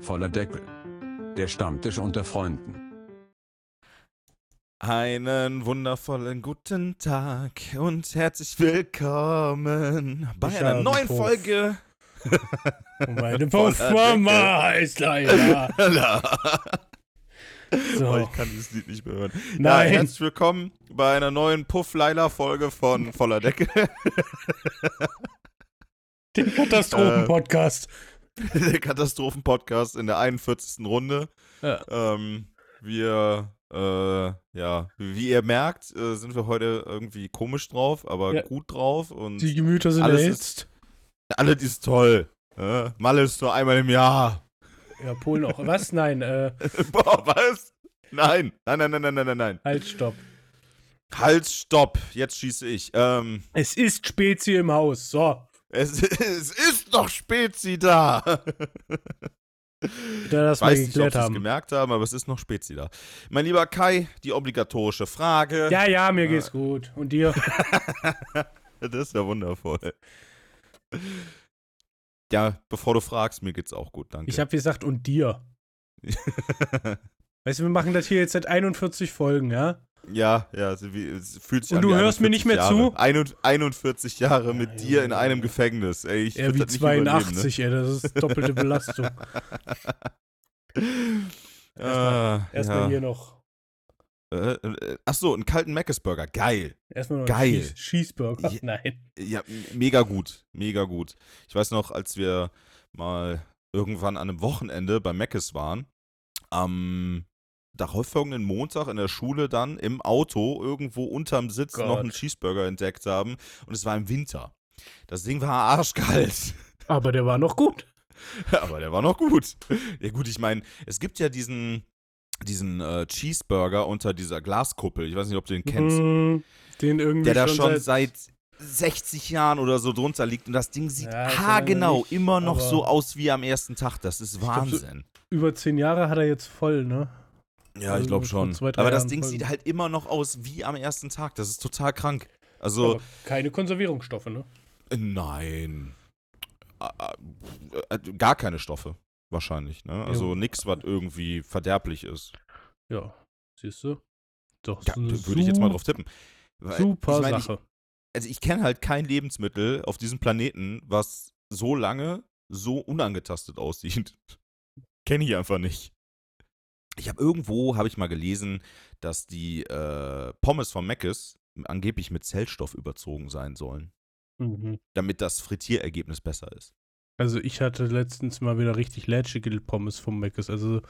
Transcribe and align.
Voller 0.00 0.28
Deckel. 0.28 0.62
Der 1.36 1.48
Stammtisch 1.48 1.98
unter 1.98 2.24
Freunden. 2.24 2.74
Einen 4.80 5.64
wundervollen 5.66 6.40
guten 6.40 6.96
Tag 6.98 7.52
und 7.78 8.14
herzlich 8.14 8.58
willkommen 8.60 10.28
bei 10.38 10.48
Ich 10.48 10.56
einer 10.58 10.82
neuen 10.82 11.08
Puff. 11.08 11.16
Folge. 11.16 11.76
Meine 13.08 13.46
Puffmama 13.48 14.62
heißt 14.62 15.00
Leila. 15.00 15.68
Oh, 15.78 16.78
So. 17.98 18.16
ich 18.18 18.32
kann 18.32 18.48
dieses 18.50 18.70
Lied 18.72 18.88
nicht 18.88 19.04
mehr 19.04 19.14
hören. 19.16 19.32
Ja, 19.34 19.40
Nein. 19.58 19.88
herzlich 19.92 20.20
willkommen 20.20 20.72
bei 20.90 21.16
einer 21.16 21.30
neuen 21.30 21.66
Puff-Leila-Folge 21.66 22.70
von 22.70 23.12
Voller 23.12 23.40
Decke. 23.40 23.68
Den 26.36 26.54
Katastrophen-Podcast. 26.54 27.88
Der 28.54 28.80
Katastrophen-Podcast 28.80 29.96
in 29.96 30.06
der 30.06 30.18
41. 30.18 30.84
Runde. 30.86 31.28
Ja. 31.62 31.80
Ähm, 31.88 32.48
wir, 32.80 33.52
äh, 33.72 34.58
ja, 34.58 34.88
wie 34.96 35.28
ihr 35.30 35.42
merkt, 35.42 35.94
äh, 35.96 36.14
sind 36.14 36.34
wir 36.34 36.46
heute 36.46 36.84
irgendwie 36.86 37.28
komisch 37.28 37.68
drauf, 37.68 38.08
aber 38.08 38.34
Ja. 38.34 38.42
gut 38.42 38.72
drauf 38.72 39.10
und 39.10 39.38
Die 39.38 39.54
Gemüter 39.54 39.90
sind 39.90 40.02
Alles 40.04 40.22
erhitzt. 40.22 40.68
alles 41.36 41.62
ist 41.62 41.84
toll. 41.84 42.30
Äh, 42.56 42.90
Malle 42.98 43.22
ist 43.22 43.40
nur 43.42 43.52
einmal 43.54 43.78
im 43.78 43.88
Jahr. 43.90 44.48
Ja, 45.04 45.14
Polen 45.14 45.44
auch. 45.44 45.58
Was? 45.66 45.92
Nein, 45.92 46.22
äh, 46.22 46.52
Boah, 46.92 47.22
was? 47.26 47.72
Nein, 48.10 48.52
nein, 48.66 48.78
nein, 48.78 48.90
nein, 48.90 49.02
nein, 49.02 49.14
nein, 49.14 49.26
nein, 49.26 49.36
nein. 49.36 49.60
halt, 49.64 49.84
stopp. 49.84 50.14
Halt, 51.14 51.46
stopp. 51.46 51.98
Jetzt 52.12 52.36
schieße 52.36 52.66
ich. 52.66 52.90
Ähm, 52.94 53.42
Es 53.52 53.76
ist 53.76 54.06
Spezi 54.06 54.54
im 54.56 54.70
Haus. 54.72 55.10
So. 55.10 55.40
Es, 55.70 56.02
es 56.02 56.50
ist 56.50 56.92
doch 56.94 57.08
Spezi 57.08 57.78
da. 57.78 58.22
Da 59.80 60.42
das 60.42 60.60
weiß 60.60 60.78
nicht, 60.78 60.98
ob 60.98 61.12
Sie 61.12 61.18
es 61.18 61.32
gemerkt 61.32 61.70
haben, 61.72 61.92
aber 61.92 62.02
es 62.02 62.12
ist 62.12 62.26
noch 62.26 62.38
Spezi 62.38 62.74
da. 62.74 62.90
Mein 63.30 63.44
lieber 63.44 63.64
Kai, 63.66 64.08
die 64.24 64.32
obligatorische 64.32 65.06
Frage. 65.06 65.68
Ja, 65.70 65.86
ja, 65.86 66.10
mir 66.10 66.26
geht's 66.26 66.50
gut. 66.50 66.92
Und 66.96 67.10
dir? 67.10 67.34
Das 68.80 68.94
ist 68.94 69.12
ja 69.12 69.26
wundervoll. 69.26 69.92
Ja, 72.32 72.60
bevor 72.68 72.94
du 72.94 73.00
fragst, 73.00 73.42
mir 73.42 73.52
geht's 73.52 73.72
auch 73.72 73.90
gut, 73.90 74.14
danke. 74.14 74.30
Ich 74.30 74.38
habe 74.38 74.50
gesagt, 74.50 74.84
und 74.84 75.06
dir. 75.06 75.44
Weißt 77.44 77.58
du, 77.58 77.64
wir 77.64 77.70
machen 77.70 77.92
das 77.92 78.06
hier 78.06 78.18
jetzt 78.18 78.32
seit 78.32 78.46
41 78.46 79.12
Folgen, 79.12 79.50
ja? 79.50 79.80
Ja, 80.12 80.46
ja, 80.52 80.72
es, 80.72 80.82
wie, 80.92 81.06
es 81.08 81.38
fühlt 81.38 81.64
sich 81.64 81.72
Und 81.72 81.78
an 81.78 81.82
du 81.90 81.94
hörst 81.94 82.20
mir 82.20 82.30
nicht 82.30 82.44
mehr 82.44 82.62
41 82.64 82.76
zu? 82.76 82.82
Jahre. 82.92 82.98
Einund- 83.00 83.36
41 83.42 84.18
Jahre 84.20 84.54
mit 84.54 84.70
Ja, 84.70 84.76
dir 84.76 85.04
in 85.04 85.10
ja, 85.10 85.18
einem 85.18 85.38
ja. 85.38 85.42
Gefängnis. 85.42 86.04
Ey, 86.04 86.24
ich 86.24 86.36
würd 86.38 86.54
wie 86.54 86.58
das 86.58 86.68
nicht 86.68 86.76
überleben, 86.80 87.04
ne? 87.04 87.10
82, 87.10 87.58
ey. 87.60 87.70
Das 87.70 88.04
ist 88.04 88.22
doppelte 88.22 88.52
Belastung. 88.54 89.08
Ah, 91.80 92.46
Erstmal 92.52 92.82
ja. 92.82 92.88
hier 92.88 93.00
noch. 93.00 93.38
Äh, 94.34 94.52
äh, 94.54 94.98
Achso, 95.04 95.32
einen 95.32 95.46
kalten 95.46 95.72
Mc's-Burger. 95.72 96.26
Geil. 96.26 96.74
Erstmal 96.92 97.20
noch 97.20 97.26
Geil. 97.26 97.62
Schieß, 97.62 97.78
Schießburger. 97.78 98.50
Ja. 98.50 98.58
Nein. 98.62 99.00
Ja, 99.18 99.42
mega 99.74 100.02
gut. 100.02 100.44
Mega 100.52 100.84
gut. 100.84 101.14
Ich 101.48 101.54
weiß 101.54 101.70
noch, 101.70 101.90
als 101.90 102.16
wir 102.16 102.50
mal 102.92 103.42
irgendwann 103.72 104.16
an 104.16 104.28
einem 104.28 104.40
Wochenende 104.40 105.00
bei 105.00 105.12
Mc's 105.12 105.54
waren, 105.54 105.86
am 106.50 107.24
darauffolgenden 107.74 108.44
Montag 108.44 108.88
in 108.88 108.96
der 108.96 109.08
Schule 109.08 109.48
dann 109.48 109.78
im 109.78 110.00
Auto 110.00 110.62
irgendwo 110.62 111.04
unterm 111.04 111.50
Sitz 111.50 111.74
Gott. 111.74 111.86
noch 111.86 111.98
einen 111.98 112.10
Cheeseburger 112.10 112.66
entdeckt 112.66 113.06
haben 113.06 113.36
und 113.66 113.74
es 113.74 113.84
war 113.84 113.96
im 113.96 114.08
Winter. 114.08 114.52
Das 115.06 115.22
Ding 115.22 115.40
war 115.40 115.50
arschkalt. 115.50 116.54
Aber 116.88 117.12
der 117.12 117.26
war 117.26 117.38
noch 117.38 117.56
gut. 117.56 117.86
Aber 118.50 118.80
der 118.80 118.90
war 118.92 119.02
noch 119.02 119.16
gut. 119.18 119.56
Ja 120.00 120.10
gut, 120.10 120.26
ich 120.28 120.38
meine, 120.38 120.62
es 120.86 120.98
gibt 120.98 121.18
ja 121.18 121.28
diesen, 121.28 121.84
diesen 122.44 122.80
äh, 122.80 123.06
Cheeseburger 123.06 123.86
unter 123.86 124.12
dieser 124.14 124.40
Glaskuppel. 124.40 125.08
Ich 125.08 125.14
weiß 125.14 125.28
nicht, 125.28 125.36
ob 125.36 125.44
du 125.46 125.54
den 125.54 125.64
kennst. 125.64 125.98
Mm, 125.98 126.38
Den 126.80 126.98
irgendwie 126.98 127.24
der 127.32 127.46
da 127.46 127.48
schon, 127.48 127.78
seit, 127.78 128.16
seit, 128.16 128.34
60 128.60 129.30
Jahren 129.30 129.58
oder 129.60 129.78
so 129.78 129.92
drunter 129.92 130.26
liegt. 130.26 130.48
Und 130.48 130.52
das 130.52 130.70
Ding 130.70 130.90
sieht 130.90 131.12
Ja, 131.12 131.36
haargenau 131.38 131.98
nicht, 131.98 132.12
immer 132.12 132.40
noch 132.40 132.58
so 132.58 132.84
aus 132.84 133.16
wie 133.16 133.30
am 133.30 133.44
ersten 133.44 133.76
Tag. 133.76 133.98
Das 133.98 134.20
ist 134.20 134.40
glaub, 134.40 134.54
so- 134.68 134.72
Wahnsinn. 134.72 135.04
über 135.30 135.54
zehn 135.54 135.78
Jahre 135.78 136.08
hat 136.08 136.18
er 136.18 136.26
jetzt 136.26 136.46
voll, 136.46 136.84
ne? 136.84 137.08
Ja, 137.80 137.92
also 137.92 138.02
ich 138.02 138.08
glaube 138.08 138.26
vor 138.26 138.40
schon. 138.40 138.54
zwei, 138.54 138.68
Aber 138.68 138.90
das 138.90 139.04
Jahren 139.04 139.08
Ding 139.08 139.22
sieht 139.24 139.46
halt 139.48 139.66
immer 139.66 139.88
noch 139.88 140.06
aus 140.06 140.44
wie 140.44 140.64
am 140.64 140.76
ersten 140.76 141.08
Tag. 141.08 141.34
Das 141.34 141.48
ist 141.48 141.62
total 141.62 141.92
krank. 141.92 142.28
Also, 142.58 142.92
Aber 142.94 143.02
keine 143.24 143.50
Konservierungsstoffe, 143.50 144.26
ne? 144.26 144.44
äh, 144.90 144.96
nein. 144.96 145.94
Äh, 146.80 147.94
äh, 147.94 147.98
Gar 148.12 148.36
keine 148.36 148.58
Stoffe. 148.58 148.96
Wahrscheinlich, 149.30 149.84
ne? 149.84 150.04
Also 150.04 150.28
Jo. 150.30 150.34
nichts, 150.34 150.64
was 150.66 150.78
irgendwie 150.82 151.42
verderblich 151.42 152.04
ist. 152.04 152.32
Ja, 152.90 153.14
siehst 153.60 153.84
du? 153.84 154.00
Doch, 154.64 154.82
Ja, 154.86 154.94
so 154.94 155.26
würde 155.26 155.40
ich 155.40 155.46
jetzt 155.46 155.60
mal 155.60 155.68
drauf 155.68 155.84
tippen. 155.84 156.04
Weil, 156.60 156.78
Super 156.78 157.16
ich 157.16 157.22
mein, 157.22 157.36
ich, 157.36 157.44
Sache. 157.44 157.60
also 158.16 158.28
ich 158.28 158.40
kenne 158.40 158.62
halt 158.62 158.80
kein 158.80 159.04
Lebensmittel 159.04 159.84
auf 159.84 159.98
diesem 159.98 160.18
Planeten, 160.18 160.80
was 160.84 161.32
so 161.52 161.74
lange 161.74 162.24
so 162.50 162.78
unangetastet 162.78 163.58
aussieht. 163.58 164.16
kenne 165.06 165.24
ich 165.24 165.36
einfach 165.36 165.58
nicht. 165.58 165.92
Ich 166.98 167.08
habe 167.08 167.20
irgendwo, 167.22 167.76
habe 167.76 167.88
ich 167.88 167.96
mal 167.96 168.08
gelesen, 168.08 168.60
dass 169.00 169.26
die 169.26 169.62
äh, 169.64 170.32
Pommes 170.40 170.70
von 170.72 170.86
Mc's 170.86 171.38
angeblich 171.64 172.10
mit 172.10 172.24
Zellstoff 172.24 172.74
überzogen 172.74 173.28
sein 173.30 173.56
sollen, 173.56 173.92
Mhm. 174.38 174.78
damit 174.94 175.20
das 175.20 175.40
Frittierergebnis 175.40 176.20
besser 176.20 176.52
ist. 176.52 176.72
Also 177.16 177.40
ich 177.40 177.60
hatte 177.60 177.86
letztens 177.86 178.40
mal 178.40 178.58
wieder 178.58 178.76
richtig 178.76 179.08
lätschige 179.08 179.60
Pommes 179.60 179.98
vom 179.98 180.20
Meckes. 180.20 180.50
Also 180.50 180.82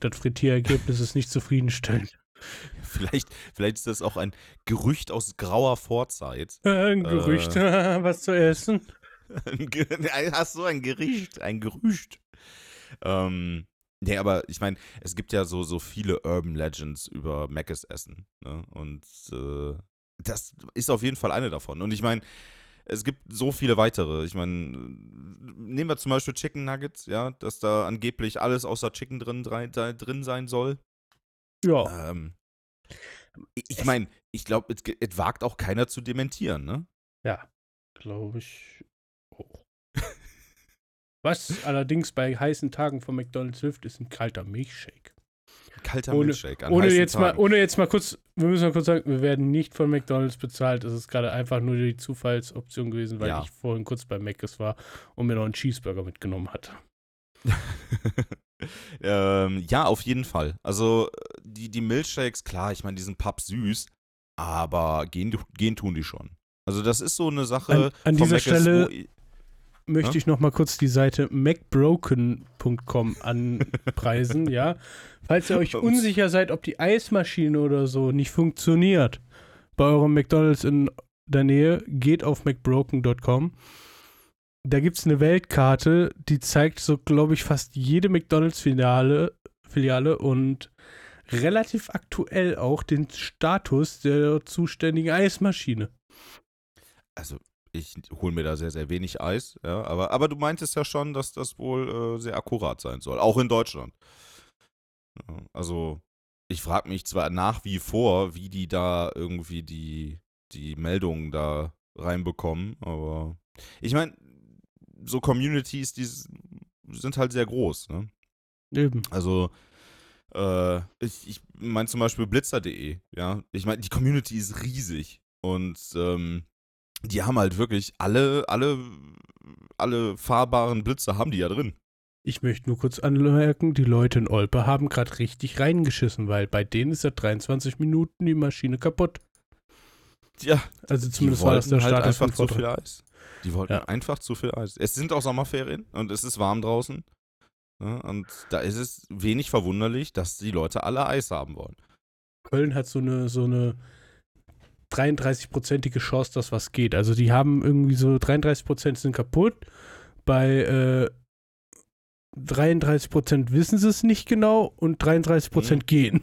das 0.00 0.16
Frittierergebnis 0.18 0.98
ist 0.98 1.14
nicht 1.14 1.30
zufriedenstellend. 1.30 2.18
Vielleicht, 2.82 3.28
vielleicht 3.52 3.78
ist 3.78 3.88
das 3.88 4.00
auch 4.00 4.16
ein 4.16 4.32
Gerücht 4.64 5.10
aus 5.10 5.36
grauer 5.36 5.76
Vorzeit. 5.76 6.60
Ein 6.62 7.02
Gerücht, 7.02 7.56
was 7.56 8.22
zu 8.22 8.30
essen. 8.32 8.80
Hast 10.32 10.54
du 10.54 10.62
ein 10.64 10.80
Gericht, 10.80 11.40
ein 11.42 11.58
Gerücht. 11.60 12.20
Ähm, 13.02 13.66
nee, 14.00 14.16
aber 14.16 14.48
ich 14.48 14.60
meine, 14.60 14.76
es 15.00 15.14
gibt 15.14 15.32
ja 15.32 15.44
so, 15.44 15.62
so 15.62 15.78
viele 15.78 16.20
Urban 16.20 16.54
Legends 16.54 17.06
über 17.06 17.48
Mc's 17.48 17.84
Essen. 17.84 18.26
Ne? 18.40 18.64
Und 18.70 19.04
äh, 19.32 19.74
das 20.18 20.54
ist 20.74 20.90
auf 20.90 21.02
jeden 21.02 21.16
Fall 21.16 21.32
eine 21.32 21.50
davon. 21.50 21.82
Und 21.82 21.92
ich 21.92 22.02
meine, 22.02 22.22
es 22.84 23.04
gibt 23.04 23.20
so 23.30 23.52
viele 23.52 23.76
weitere. 23.76 24.24
Ich 24.24 24.34
meine, 24.34 24.54
nehmen 24.56 25.90
wir 25.90 25.96
zum 25.96 26.10
Beispiel 26.10 26.34
Chicken 26.34 26.64
Nuggets, 26.64 27.06
ja, 27.06 27.32
dass 27.32 27.58
da 27.58 27.86
angeblich 27.86 28.40
alles 28.40 28.64
außer 28.64 28.92
Chicken 28.92 29.18
drin, 29.18 29.42
drin 29.42 30.24
sein 30.24 30.48
soll. 30.48 30.78
Ja, 31.64 32.10
Ähm, 32.10 32.34
ich 33.68 33.84
meine, 33.84 34.08
ich 34.32 34.44
glaube, 34.44 34.74
es 34.74 35.18
wagt 35.18 35.44
auch 35.44 35.56
keiner 35.56 35.86
zu 35.86 36.00
dementieren, 36.00 36.64
ne? 36.64 36.86
ja, 37.24 37.48
glaube 37.94 38.38
ich. 38.38 38.84
Was 41.30 41.64
allerdings 41.64 42.12
bei 42.12 42.36
heißen 42.36 42.70
Tagen 42.70 43.00
von 43.00 43.14
McDonald's 43.14 43.60
hilft, 43.60 43.84
ist 43.84 44.00
ein 44.00 44.08
kalter 44.08 44.44
Milchshake. 44.44 45.12
Kalter 45.84 46.12
Ohne- 46.14 46.26
Milchshake 46.26 46.64
an 46.66 46.72
Ohne 46.72 46.88
jetzt, 46.88 47.14
mal, 47.16 47.28
Tagen. 47.30 47.38
ohne 47.38 47.56
jetzt 47.56 47.78
mal 47.78 47.86
kurz, 47.86 48.18
wir 48.34 48.48
müssen 48.48 48.64
mal 48.64 48.72
kurz 48.72 48.86
sagen, 48.86 49.08
wir 49.08 49.22
werden 49.22 49.50
nicht 49.52 49.74
von 49.74 49.88
McDonalds 49.88 50.36
bezahlt. 50.36 50.82
Es 50.84 50.92
ist 50.92 51.06
gerade 51.08 51.30
einfach 51.30 51.60
nur 51.60 51.76
die 51.76 51.96
Zufallsoption 51.96 52.90
gewesen, 52.90 53.20
weil 53.20 53.28
Ja. 53.28 53.42
ich 53.44 53.50
vorhin 53.50 53.84
kurz 53.84 54.04
bei 54.04 54.18
Mc's 54.18 54.58
war 54.58 54.74
und 55.14 55.26
mir 55.28 55.34
noch 55.36 55.44
einen 55.44 55.52
Cheeseburger 55.52 56.02
mitgenommen 56.02 56.48
hatte. 56.52 56.72
ähm, 59.00 59.64
ja, 59.68 59.84
auf 59.84 60.00
jeden 60.02 60.24
Fall. 60.24 60.56
Also 60.64 61.10
die, 61.44 61.70
die 61.70 61.80
Milchshakes, 61.80 62.44
klar, 62.44 62.72
ich 62.72 62.82
meine, 62.84 62.96
die 62.96 63.02
sind 63.02 63.18
pappsüß, 63.18 63.86
aber 64.36 65.06
gehen, 65.10 65.36
gehen 65.56 65.76
tun 65.76 65.94
die 65.94 66.02
schon. 66.02 66.30
Also 66.68 66.82
das 66.82 67.00
ist 67.00 67.16
so 67.16 67.28
eine 67.28 67.44
Sache. 67.46 67.72
An- 67.72 67.82
an 68.04 68.18
von 68.18 68.28
dieser 68.28 68.36
Mc's, 68.36 68.42
Stelle- 68.42 69.06
Möchte 69.88 70.12
Ja? 70.12 70.16
ich 70.16 70.26
noch 70.26 70.38
mal 70.38 70.50
kurz 70.50 70.78
die 70.78 70.88
Seite 70.88 71.28
macbroken.com 71.30 73.16
anpreisen, 73.20 74.48
ja. 74.48 74.76
Falls 75.26 75.50
ihr 75.50 75.58
euch 75.58 75.74
unsicher 75.74 76.28
seid, 76.28 76.50
ob 76.50 76.62
die 76.62 76.78
Eismaschine 76.78 77.58
oder 77.58 77.86
so 77.86 78.12
nicht 78.12 78.30
funktioniert 78.30 79.20
bei 79.76 79.84
eurem 79.84 80.14
McDonalds 80.14 80.64
in 80.64 80.90
der 81.26 81.44
Nähe, 81.44 81.82
geht 81.86 82.22
auf 82.22 82.44
macbroken.com. 82.44 83.52
Da 84.64 84.80
gibt 84.80 84.98
es 84.98 85.06
eine 85.06 85.20
Weltkarte, 85.20 86.10
die 86.28 86.40
zeigt 86.40 86.80
so, 86.80 86.98
glaube 86.98 87.34
ich, 87.34 87.44
fast 87.44 87.76
jede 87.76 88.08
McDonalds-Filiale 88.08 89.32
Filiale 89.68 90.18
und 90.18 90.70
relativ 91.30 91.90
aktuell 91.90 92.56
auch 92.56 92.82
den 92.82 93.08
Status 93.10 94.00
der 94.00 94.44
zuständigen 94.44 95.12
Eismaschine. 95.12 95.90
Also 97.14 97.38
ich 97.72 97.96
hole 98.20 98.32
mir 98.32 98.42
da 98.42 98.56
sehr, 98.56 98.70
sehr 98.70 98.88
wenig 98.88 99.20
Eis, 99.20 99.58
ja, 99.64 99.84
aber, 99.84 100.10
aber 100.10 100.28
du 100.28 100.36
meintest 100.36 100.74
ja 100.76 100.84
schon, 100.84 101.12
dass 101.12 101.32
das 101.32 101.58
wohl 101.58 102.16
äh, 102.16 102.20
sehr 102.20 102.36
akkurat 102.36 102.80
sein 102.80 103.00
soll, 103.00 103.18
auch 103.18 103.38
in 103.38 103.48
Deutschland. 103.48 103.94
Ja, 105.28 105.36
also 105.52 106.00
ich 106.48 106.62
frage 106.62 106.88
mich 106.88 107.04
zwar 107.04 107.30
nach 107.30 107.64
wie 107.64 107.78
vor, 107.78 108.34
wie 108.34 108.48
die 108.48 108.68
da 108.68 109.12
irgendwie 109.14 109.62
die, 109.62 110.18
die 110.52 110.76
Meldungen 110.76 111.30
da 111.30 111.74
reinbekommen, 111.96 112.76
aber 112.80 113.36
ich 113.80 113.92
meine, 113.92 114.14
so 115.04 115.20
Communities, 115.20 115.92
die 115.92 116.04
sind 116.04 117.16
halt 117.16 117.32
sehr 117.32 117.46
groß, 117.46 117.88
ne? 117.90 118.08
Eben. 118.70 119.02
Also, 119.10 119.50
äh, 120.34 120.78
ich, 121.00 121.28
ich 121.28 121.40
meine 121.54 121.88
zum 121.88 122.00
Beispiel 122.00 122.26
blitzer.de, 122.26 122.98
ja. 123.14 123.42
Ich 123.52 123.66
meine, 123.66 123.80
die 123.80 123.88
Community 123.88 124.36
ist 124.36 124.62
riesig 124.62 125.20
und 125.40 125.78
ähm, 125.94 126.44
die 127.02 127.22
haben 127.22 127.38
halt 127.38 127.58
wirklich 127.58 127.92
alle, 127.98 128.44
alle, 128.48 128.78
alle 129.76 130.16
fahrbaren 130.16 130.84
Blitzer 130.84 131.18
haben 131.18 131.30
die 131.30 131.38
ja 131.38 131.48
drin. 131.48 131.74
Ich 132.24 132.42
möchte 132.42 132.68
nur 132.68 132.78
kurz 132.78 132.98
anmerken, 132.98 133.72
die 133.74 133.84
Leute 133.84 134.18
in 134.18 134.28
Olpe 134.28 134.66
haben 134.66 134.88
gerade 134.88 135.18
richtig 135.18 135.60
reingeschissen, 135.60 136.28
weil 136.28 136.46
bei 136.46 136.64
denen 136.64 136.90
ist 136.92 137.02
seit 137.02 137.20
23 137.22 137.78
Minuten 137.78 138.26
die 138.26 138.34
Maschine 138.34 138.76
kaputt. 138.78 139.18
Ja, 140.40 140.62
Also 140.88 141.08
zumindest 141.08 141.42
war 141.42 141.54
das 141.54 141.68
der 141.68 141.80
halt 141.80 141.94
Status 141.96 142.22
einfach 142.22 142.36
zu 142.36 142.54
viel. 142.54 142.64
Eis. 142.66 143.02
Die 143.44 143.54
wollten 143.54 143.72
Ja. 143.72 143.84
einfach 143.84 144.18
zu 144.18 144.34
viel 144.34 144.52
Eis. 144.54 144.76
Es 144.76 144.94
sind 144.94 145.12
auch 145.12 145.22
Sommerferien 145.22 145.86
und 145.92 146.10
es 146.10 146.22
ist 146.24 146.38
warm 146.38 146.60
draußen. 146.62 147.02
Ja, 147.82 147.96
und 148.00 148.26
da 148.50 148.58
ist 148.60 148.76
es 148.76 149.06
wenig 149.08 149.50
verwunderlich, 149.50 150.12
dass 150.12 150.36
die 150.36 150.50
Leute 150.50 150.82
alle 150.82 151.06
Eis 151.06 151.30
haben 151.30 151.56
wollen. 151.56 151.76
Köln 152.44 152.74
hat 152.74 152.86
so 152.86 152.98
eine, 152.98 153.28
so 153.28 153.44
eine 153.44 153.76
33-prozentige 154.92 155.98
Chance, 155.98 156.32
dass 156.34 156.52
was 156.52 156.72
geht. 156.72 156.94
Also 156.94 157.14
die 157.14 157.32
haben 157.32 157.62
irgendwie 157.62 157.94
so 157.94 158.18
33 158.18 158.64
Prozent 158.64 158.98
sind 158.98 159.12
kaputt. 159.14 159.54
Bei 160.24 160.48
äh, 160.48 161.10
33 162.36 163.10
Prozent 163.10 163.52
wissen 163.52 163.78
sie 163.78 163.88
es 163.88 164.02
nicht 164.02 164.28
genau 164.28 164.72
und 164.76 164.98
33 165.02 165.50
Prozent 165.50 165.86
gehen. 165.86 166.20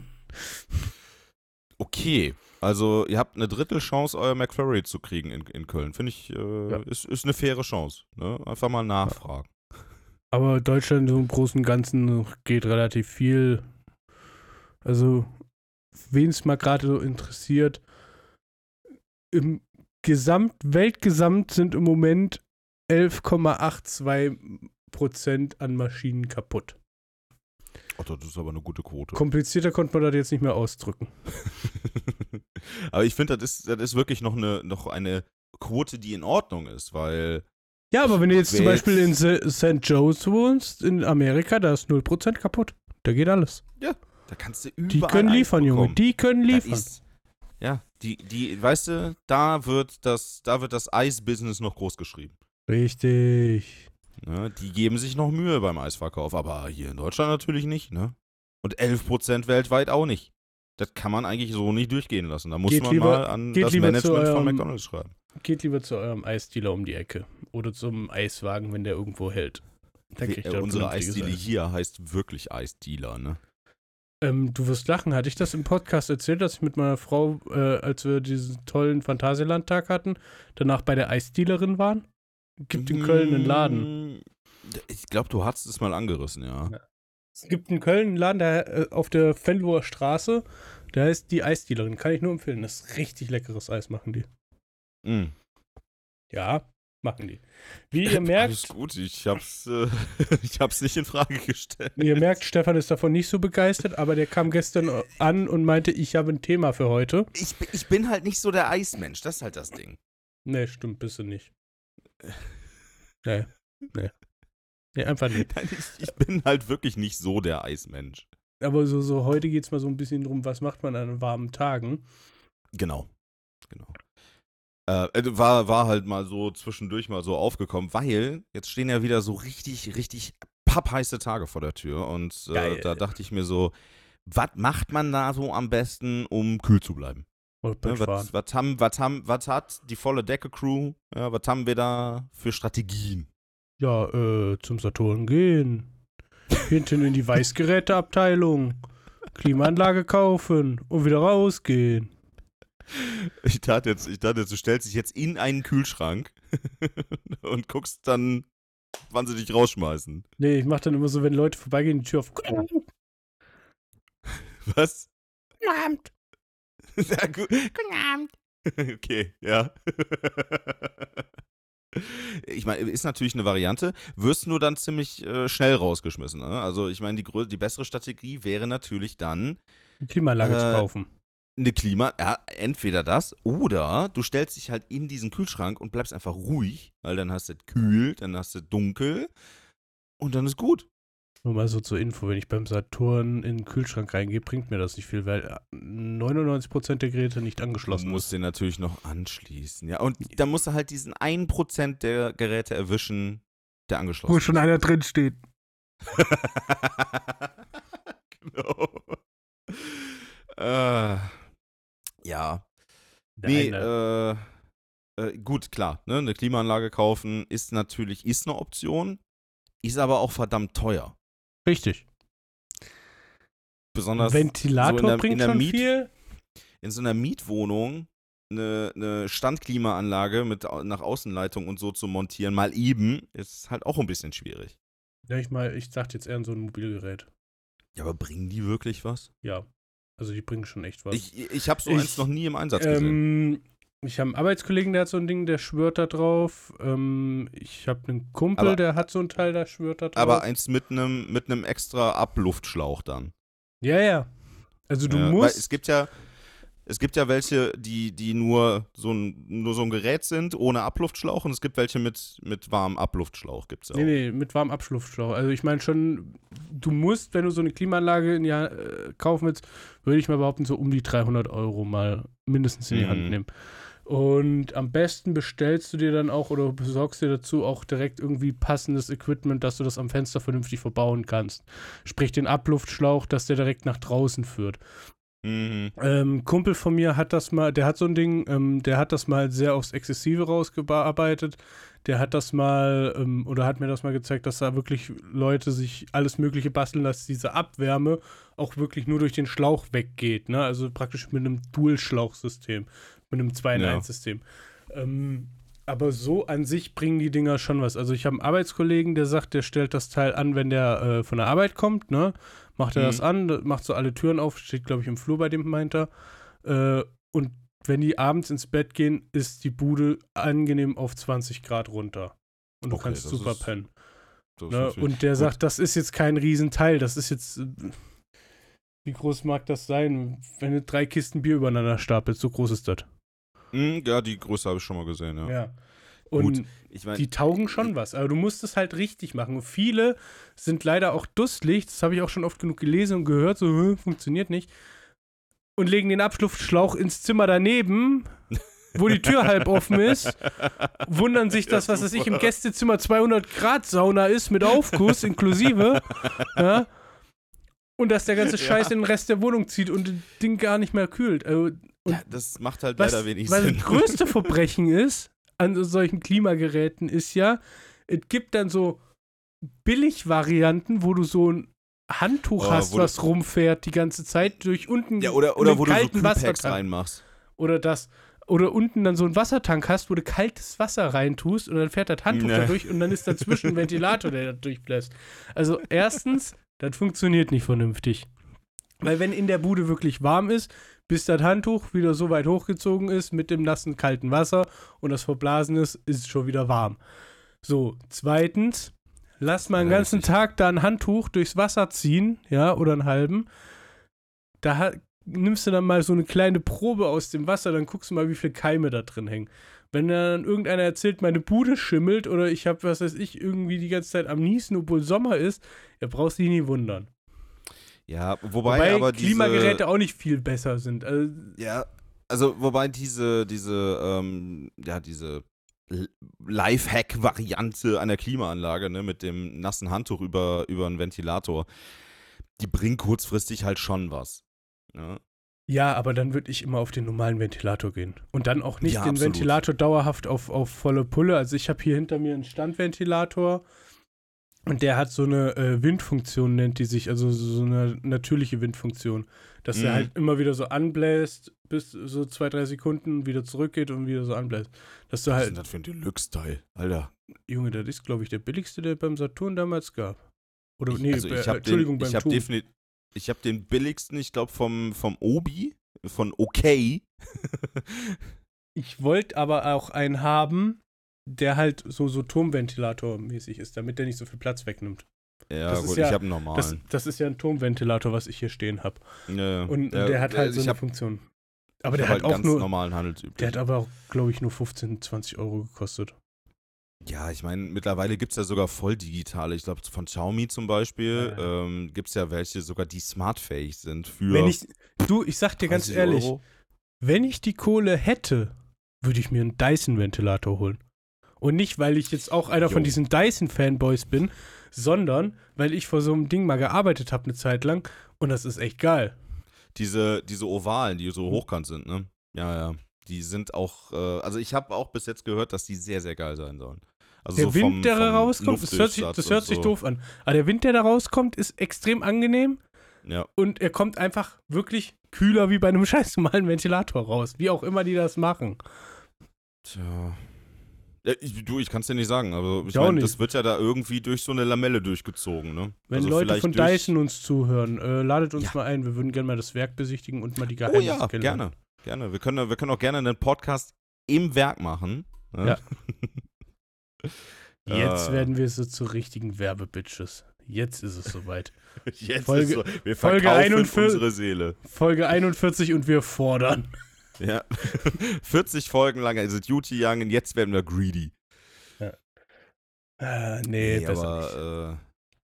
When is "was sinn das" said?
363.50-363.84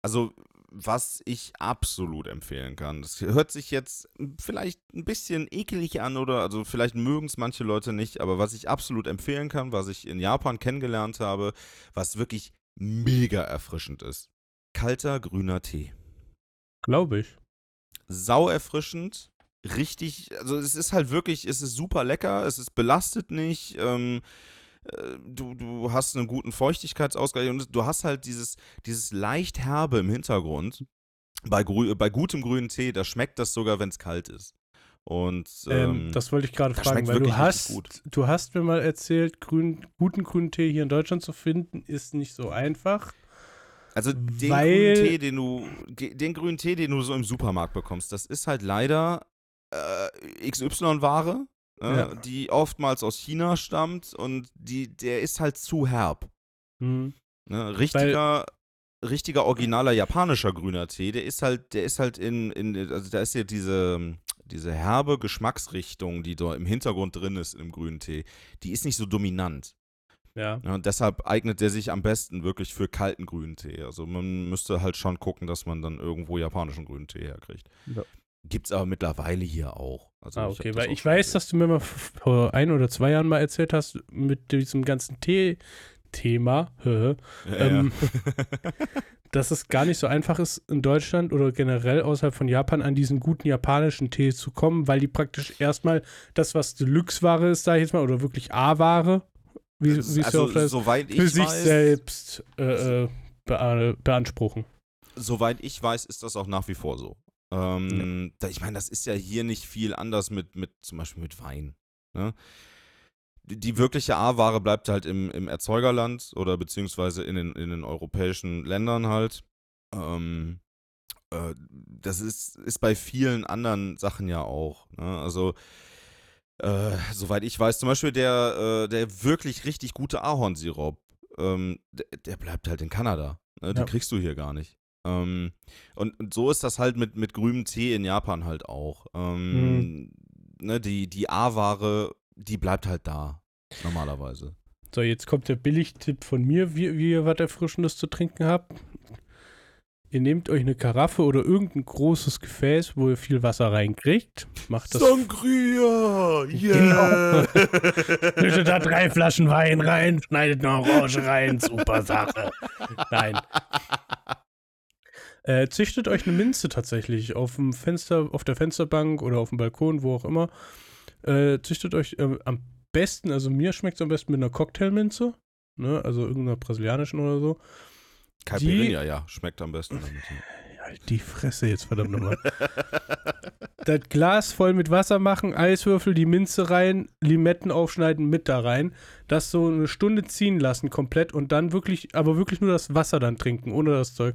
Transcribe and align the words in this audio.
also 0.03 0.33
was 0.71 1.23
ich 1.25 1.53
absolut 1.59 2.29
empfehlen 2.29 2.77
kann, 2.77 3.03
das 3.03 3.21
hört 3.21 3.51
sich 3.51 3.71
jetzt 3.71 4.09
vielleicht 4.39 4.81
ein 4.95 5.05
bisschen 5.05 5.49
ekelig 5.51 6.01
an 6.03 6.17
oder 6.17 6.43
also 6.43 6.65
vielleicht 6.65 6.95
mögen 6.95 7.27
es 7.27 7.39
manche 7.39 7.65
Leute 7.65 7.93
nicht, 7.93 8.21
aber 8.21 8.39
was 8.39 8.53
ich 8.53 8.69
absolut 8.69 9.07
empfehlen 9.07 9.49
kann, 9.49 9.73
was 9.73 9.89
ich 9.89 10.07
in 10.07 10.21
Japan 10.21 10.59
kennengelernt 10.59 11.21
habe, 11.21 11.53
was 11.95 12.19
wirklich 12.19 12.53
mega 12.79 13.43
erfrischend 13.43 14.03
ist. 14.03 14.29
Kalter 14.75 15.21
grüner 15.21 15.63
Tee. 15.63 15.93
Glaube 16.85 17.21
ich. 17.21 17.37
sau 18.07 18.49
erfrischend. 18.49 19.31
Richtig, 19.65 20.31
also 20.39 20.57
es 20.57 20.75
ist 20.75 20.93
halt 20.93 21.11
wirklich, 21.11 21.47
es 21.47 21.63
ist 21.63 21.75
super 21.75 22.05
lecker, 22.05 22.47
es 22.47 22.59
ist 22.59 22.75
belastet 22.75 23.31
nicht, 23.31 23.77
ähm, 23.79 24.21
äh, 24.85 25.19
du, 25.25 25.55
du 25.55 25.93
hast 25.93 26.17
einen 26.17 26.29
guten 26.29 26.53
Feuchtigkeitsausgleich 26.53 27.51
und 27.51 27.75
du 27.75 27.85
hast 27.85 28.05
halt 28.05 28.25
dieses, 28.25 28.57
dieses 28.87 29.13
leicht 29.13 29.59
herbe 29.59 29.99
im 29.99 30.11
Hintergrund. 30.11 30.85
Bei, 31.45 31.63
grü 31.63 31.95
bei 31.95 32.11
gutem 32.11 32.41
grünen 32.41 32.69
Tee, 32.69 32.93
da 32.93 33.05
schmeckt 33.05 33.39
das 33.39 33.53
sogar, 33.53 33.79
wenn 33.79 33.89
es 33.91 33.99
kalt 33.99 34.29
ist. 34.29 34.55
Und 35.05 35.49
Ähm, 35.69 36.07
ähm, 36.07 36.13
das 36.13 36.33
wollte 36.33 36.47
ich 36.47 36.53
gerade 36.53 36.75
fragen, 36.75 37.07
weil 37.07 37.21
du 37.21 37.37
hast, 37.37 37.69
gut. 37.69 38.03
du 38.05 38.27
hast 38.27 38.55
mir 38.55 38.63
mal 38.63 38.81
erzählt, 38.81 39.41
grün, 39.41 39.87
guten 39.99 40.23
grünen 40.23 40.51
Tee 40.51 40.71
hier 40.71 40.83
in 40.83 40.89
Deutschland 40.89 41.23
zu 41.23 41.33
finden, 41.33 41.83
ist 41.87 42.13
nicht 42.13 42.35
so 42.35 42.51
einfach. 42.51 43.15
Also 43.95 44.13
den 44.13 44.51
grünen 44.51 44.95
Tee, 44.95 45.19
den 45.19 45.37
du, 45.37 45.67
den 45.89 46.35
grünen 46.35 46.59
Tee, 46.59 46.77
den 46.77 46.91
du 46.91 47.01
so 47.01 47.15
im 47.15 47.25
Supermarkt 47.25 47.73
bekommst, 47.73 48.13
das 48.13 48.27
ist 48.27 48.47
halt 48.47 48.63
leider 48.63 49.27
äh, 49.71 50.51
XY-Ware, 50.51 51.47
äh, 51.81 51.87
Ja. 51.97 52.15
die 52.15 52.51
oftmals 52.51 53.03
aus 53.03 53.17
China 53.19 53.57
stammt 53.57 54.15
und 54.15 54.49
die, 54.55 54.89
der 54.97 55.21
ist 55.23 55.41
halt 55.41 55.57
zu 55.59 55.87
herb. 55.87 56.29
Hm. 56.81 57.15
Ne? 57.47 57.79
Richtiger, 57.79 58.47
richtiger 59.05 59.47
originaler 59.47 59.93
japanischer 59.93 60.53
grüner 60.53 60.87
Tee, 60.87 61.13
der 61.13 61.25
ist 61.25 61.43
halt, 61.43 61.73
der 61.75 61.85
ist 61.85 61.99
halt 61.99 62.19
in, 62.19 62.51
in 62.53 62.77
also 62.91 63.11
da 63.11 63.21
ist 63.21 63.35
ja 63.35 63.45
diese, 63.45 64.17
diese 64.45 64.73
herbe 64.73 65.19
Geschmacksrichtung, 65.19 66.23
die 66.23 66.37
da 66.37 66.55
im 66.55 66.67
Hintergrund 66.67 67.17
drin 67.17 67.37
ist 67.37 67.55
im 67.55 67.73
grünen 67.73 68.01
Tee, 68.01 68.25
die 68.63 68.73
ist 68.73 68.85
nicht 68.85 68.97
so 68.97 69.07
dominant. 69.07 69.75
Ja. 70.35 70.61
Ja, 70.65 70.75
und 70.75 70.87
deshalb 70.87 71.27
eignet 71.27 71.61
der 71.61 71.71
sich 71.71 71.91
am 71.91 72.03
besten 72.03 72.45
wirklich 72.45 72.73
für 72.73 72.87
kalten 72.87 73.27
grünen 73.27 73.57
Tee. 73.57 73.83
Also 73.83 74.07
man 74.07 74.49
müsste 74.49 74.83
halt 74.83 74.97
schon 74.97 75.19
gucken, 75.19 75.49
dass 75.49 75.67
man 75.67 75.83
dann 75.83 75.99
irgendwo 75.99 76.39
japanischen 76.39 76.85
grünen 76.85 77.09
Tee 77.09 77.25
herkriegt. 77.27 77.69
Ja. 77.87 78.03
Gibt's 78.49 78.73
aber 78.73 78.87
mittlerweile 78.87 79.45
hier 79.45 79.77
auch. 79.77 80.11
Also 80.21 80.41
Ah, 80.41 80.49
ich 80.51 80.59
okay, 80.61 80.71
das 80.73 80.77
weil 80.85 80.93
ich 80.93 81.05
weiß, 81.05 81.27
gesehen. 81.27 81.33
dass 81.35 81.49
du 81.49 81.57
mir 81.57 81.67
mal 81.67 81.81
vor 81.81 82.55
ein 82.55 82.71
oder 82.71 82.89
zwei 82.89 83.11
Jahren 83.11 83.29
mal 83.29 83.39
erzählt 83.41 83.73
hast, 83.73 83.99
mit 84.11 84.51
diesem 84.53 84.85
ganzen 84.85 85.21
Tee-Thema, 85.21 86.71
Ja, 86.85 87.15
ähm, 87.49 87.93
ja. 88.65 88.71
dass 89.31 89.51
es 89.51 89.69
gar 89.69 89.85
nicht 89.85 89.99
so 89.99 90.07
einfach 90.07 90.39
ist, 90.39 90.59
in 90.71 90.81
Deutschland 90.81 91.33
oder 91.35 91.53
generell 91.53 92.01
außerhalb 92.03 92.35
von 92.35 92.49
Japan 92.49 92.81
an 92.81 92.95
diesen 92.95 93.21
guten 93.21 93.47
japanischen 93.47 94.11
Tee 94.11 94.33
zu 94.33 94.51
kommen, 94.51 94.89
weil 94.89 95.01
die 95.01 95.09
praktisch 95.09 95.61
erstmal 95.61 96.03
das, 96.35 96.55
was 96.55 96.75
Deluxe-Ware 96.75 97.51
ist, 97.51 97.65
sag 97.65 97.77
ich 97.77 97.83
jetzt 97.83 97.93
mal, 97.93 98.03
oder 98.03 98.23
wirklich 98.23 98.53
A-Ware, 98.55 99.23
wie, 99.81 99.95
wie 99.97 99.99
es 99.99 100.17
ja 100.17 100.25
also, 100.25 100.45
oft 100.45 100.57
heißt, 100.57 100.71
soweit 100.71 101.11
ich 101.11 101.17
für 101.17 101.29
sich 101.29 101.45
weiß, 101.45 101.63
selbst 101.63 102.43
äh, 102.59 103.03
äh, 103.05 103.09
bea- 103.47 103.95
beanspruchen. 104.03 104.65
soweit 105.15 105.59
ich 105.61 105.81
weiß, 105.83 106.07
ist 106.07 106.23
das 106.23 106.35
auch 106.35 106.47
nach 106.47 106.67
wie 106.69 106.75
vor 106.75 106.97
so. 106.97 107.17
Ähm, 107.51 108.33
da, 108.39 108.49
ich 108.49 108.61
meine, 108.61 108.75
das 108.75 108.89
ist 108.89 109.07
ja 109.07 109.15
hier 109.15 109.45
nicht 109.45 109.65
viel 109.65 109.95
anders 109.95 110.31
mit, 110.31 110.55
mit 110.57 110.71
zum 110.83 110.99
Beispiel 110.99 111.23
mit 111.23 111.41
Wein. 111.41 111.75
Ne? 112.13 112.35
Die, 113.45 113.59
die 113.59 113.79
wirkliche 113.79 114.17
A-Ware 114.17 114.61
bleibt 114.61 114.89
halt 114.89 115.07
im, 115.07 115.31
im 115.31 115.49
Erzeugerland 115.49 116.33
oder 116.37 116.59
beziehungsweise 116.59 117.23
in 117.23 117.37
den, 117.37 117.53
in 117.53 117.71
den 117.71 117.85
europäischen 117.85 118.65
Ländern 118.65 119.07
halt. 119.07 119.45
Ähm, 119.95 120.61
äh, 121.31 121.55
das 121.57 122.21
ist, 122.21 122.57
ist 122.57 122.81
bei 122.81 122.95
vielen 122.95 123.45
anderen 123.47 123.97
Sachen 123.97 124.29
ja 124.29 124.43
auch. 124.43 124.87
Ne? 124.99 125.19
Also, 125.21 125.55
äh, 126.59 126.97
soweit 127.13 127.45
ich 127.45 127.59
weiß, 127.59 127.79
zum 127.79 127.89
Beispiel 127.89 128.13
der, 128.13 128.85
äh, 128.85 128.89
der 128.89 129.23
wirklich 129.25 129.65
richtig 129.65 129.95
gute 129.95 130.23
Ahornsirup, 130.23 131.01
ähm, 131.39 131.79
der, 131.93 132.07
der 132.27 132.37
bleibt 132.37 132.69
halt 132.69 132.83
in 132.83 132.91
Kanada. 132.91 133.41
Ne? 133.63 133.73
Den 133.73 133.79
Ja. 133.79 133.85
kriegst 133.85 134.13
du 134.13 134.19
hier 134.19 134.35
gar 134.35 134.53
nicht. 134.53 134.77
Ähm, 135.09 135.53
und, 135.95 136.19
und 136.21 136.35
so 136.35 136.51
ist 136.51 136.63
das 136.63 136.79
halt 136.79 136.97
mit, 136.97 137.17
mit 137.17 137.33
grünem 137.33 137.65
Tee 137.65 137.95
in 137.95 138.05
Japan 138.05 138.45
halt 138.45 138.69
auch. 138.69 139.07
Ähm, 139.15 140.11
ne, 140.61 140.81
die 140.81 141.09
die 141.09 141.31
A-Ware, 141.31 142.15
die 142.37 142.59
bleibt 142.59 142.87
halt 142.87 143.07
da, 143.07 143.43
normalerweise. 143.85 144.55
So, 144.95 145.03
jetzt 145.03 145.27
kommt 145.27 145.49
der 145.49 145.57
Billigtipp 145.57 146.25
von 146.25 146.43
mir, 146.43 146.75
wie, 146.75 146.97
wie 146.97 147.11
ihr 147.11 147.25
was 147.25 147.39
Erfrischendes 147.39 147.97
zu 147.97 148.07
trinken 148.07 148.45
habt. 148.45 148.73
Ihr 150.11 150.21
nehmt 150.21 150.49
euch 150.49 150.63
eine 150.63 150.75
Karaffe 150.75 151.23
oder 151.23 151.45
irgendein 151.45 151.85
großes 151.85 152.41
Gefäß, 152.41 152.97
wo 152.97 153.11
ihr 153.11 153.19
viel 153.19 153.43
Wasser 153.43 153.71
reinkriegt. 153.71 154.49
Macht 154.69 154.95
das. 154.95 155.03
Sangria! 155.03 156.45
Yeah! 156.45 157.47
Schüttet 158.39 158.69
da 158.69 158.79
drei 158.79 159.11
Flaschen 159.11 159.51
Wein 159.51 159.83
rein, 159.83 160.23
schneidet 160.23 160.65
eine 160.65 160.79
Orange 160.79 161.23
rein, 161.23 161.61
super 161.61 162.01
Sache. 162.01 162.51
Nein. 163.11 163.39
Äh, 165.49 165.71
züchtet 165.71 166.09
euch 166.09 166.27
eine 166.27 166.37
Minze 166.37 166.69
tatsächlich 166.69 167.35
auf 167.35 167.57
dem 167.57 167.73
Fenster, 167.73 168.29
auf 168.33 168.45
der 168.45 168.55
Fensterbank 168.55 169.23
oder 169.23 169.39
auf 169.39 169.49
dem 169.49 169.57
Balkon, 169.57 170.03
wo 170.03 170.15
auch 170.15 170.27
immer. 170.27 170.51
Äh, 171.23 171.61
züchtet 171.63 171.95
euch 171.95 172.17
äh, 172.19 172.37
am 172.45 172.61
besten, 172.93 173.33
also 173.33 173.49
mir 173.49 173.73
schmeckt 173.73 173.97
es 173.97 174.03
am 174.03 174.09
besten 174.09 174.33
mit 174.33 174.43
einer 174.43 174.51
Cocktailminze, 174.51 175.33
ne, 175.77 176.05
also 176.05 176.27
irgendeiner 176.27 176.59
brasilianischen 176.59 177.19
oder 177.19 177.41
so. 177.41 177.59
Caipirinha, 178.45 179.03
ja, 179.05 179.25
schmeckt 179.27 179.63
am 179.63 179.73
besten 179.73 179.95
damit. 179.95 180.23
ja. 180.77 180.85
Halt 180.85 181.09
die 181.09 181.19
Fresse 181.19 181.67
jetzt, 181.67 181.85
verdammt 181.85 182.11
nochmal. 182.11 182.37
das 183.87 184.01
Glas 184.11 184.53
voll 184.53 184.75
mit 184.75 184.91
Wasser 184.91 185.19
machen, 185.19 185.55
Eiswürfel, 185.55 186.13
die 186.13 186.27
Minze 186.27 186.69
rein, 186.69 187.09
Limetten 187.23 187.71
aufschneiden, 187.71 188.29
mit 188.29 188.51
da 188.51 188.61
rein. 188.61 188.93
Das 189.29 189.51
so 189.51 189.69
eine 189.69 189.89
Stunde 189.89 190.25
ziehen 190.25 190.61
lassen 190.61 190.91
komplett 190.91 191.33
und 191.33 191.53
dann 191.53 191.73
wirklich, 191.73 192.15
aber 192.15 192.37
wirklich 192.37 192.61
nur 192.61 192.71
das 192.71 192.95
Wasser 192.95 193.19
dann 193.19 193.39
trinken, 193.39 193.73
ohne 193.73 193.93
das 193.93 194.15
Zeug. 194.15 194.35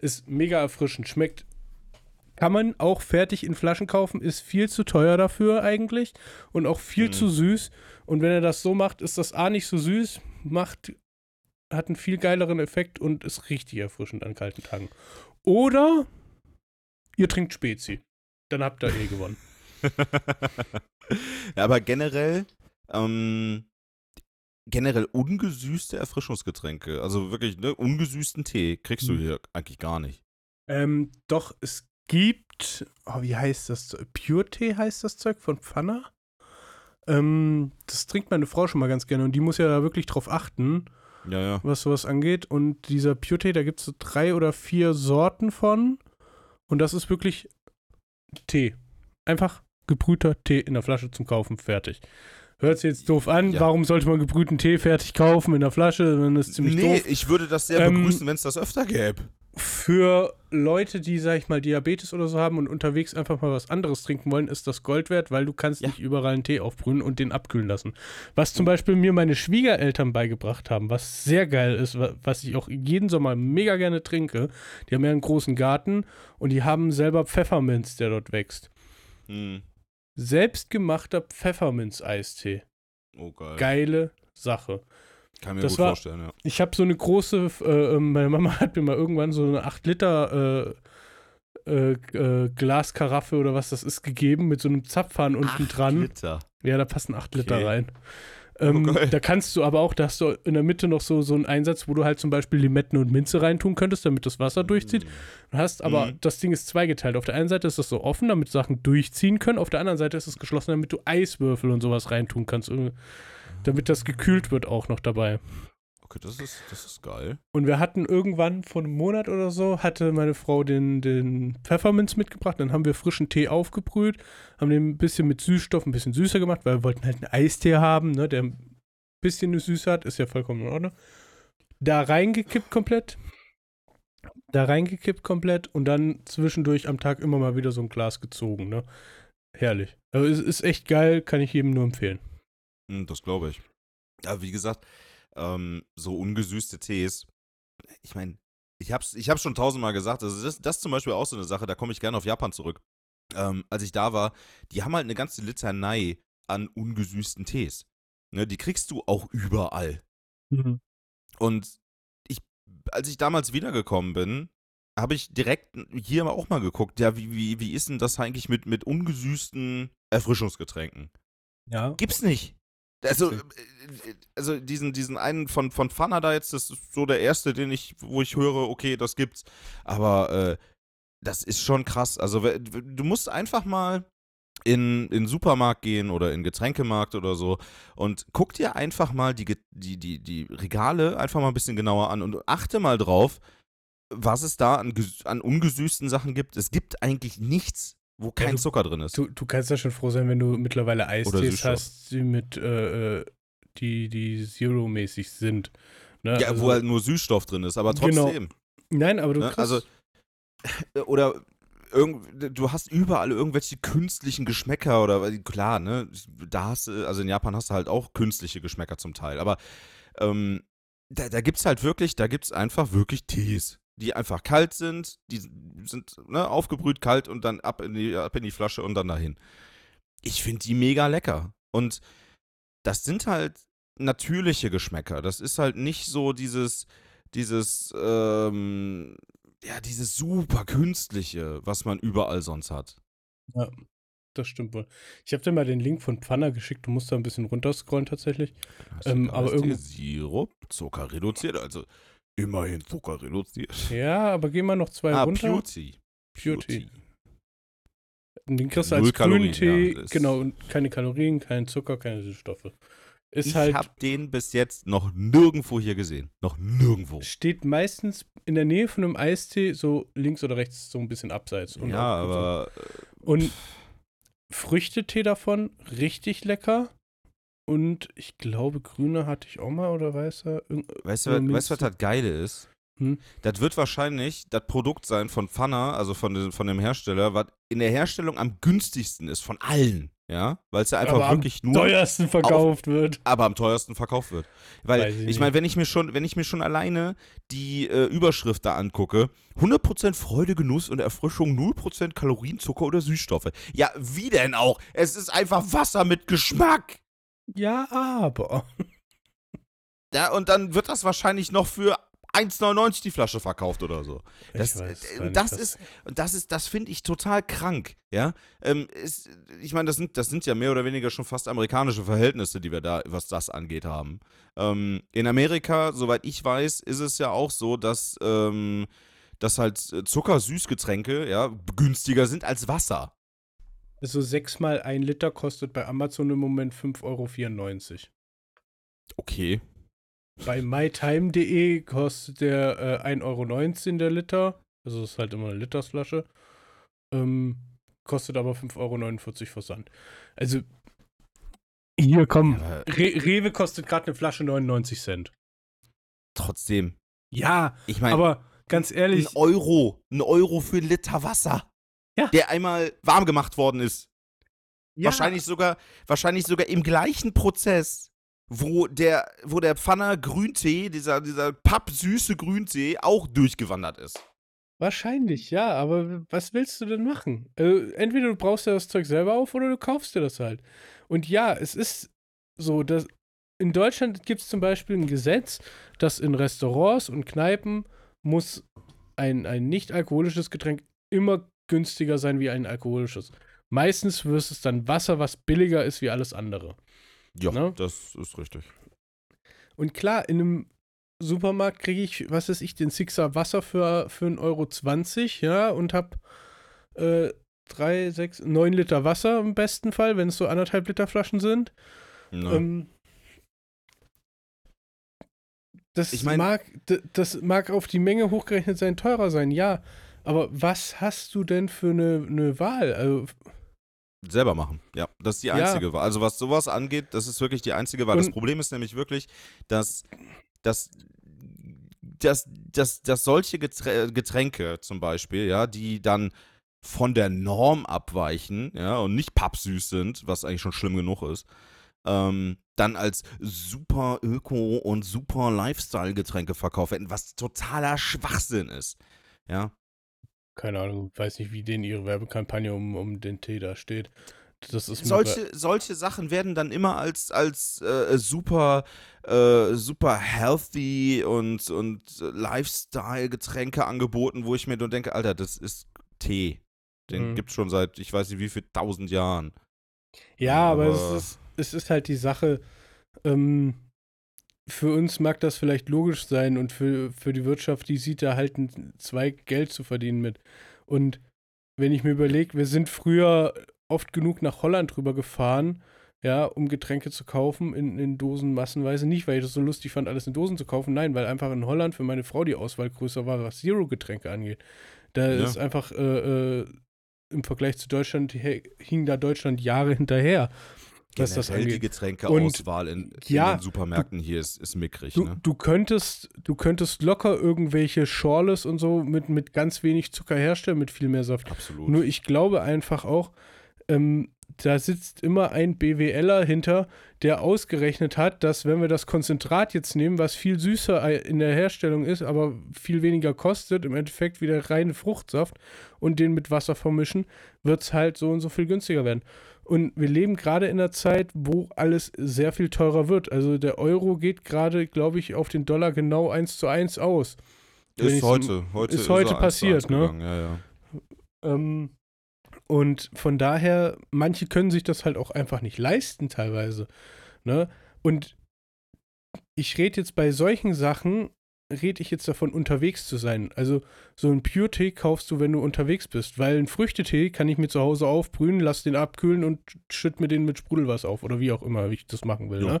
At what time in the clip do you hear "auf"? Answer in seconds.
107.16-107.24, 109.58-109.70, 152.16-152.24, 379.34-379.54, 417.70-417.86, 535.34-535.50, 561.08-561.22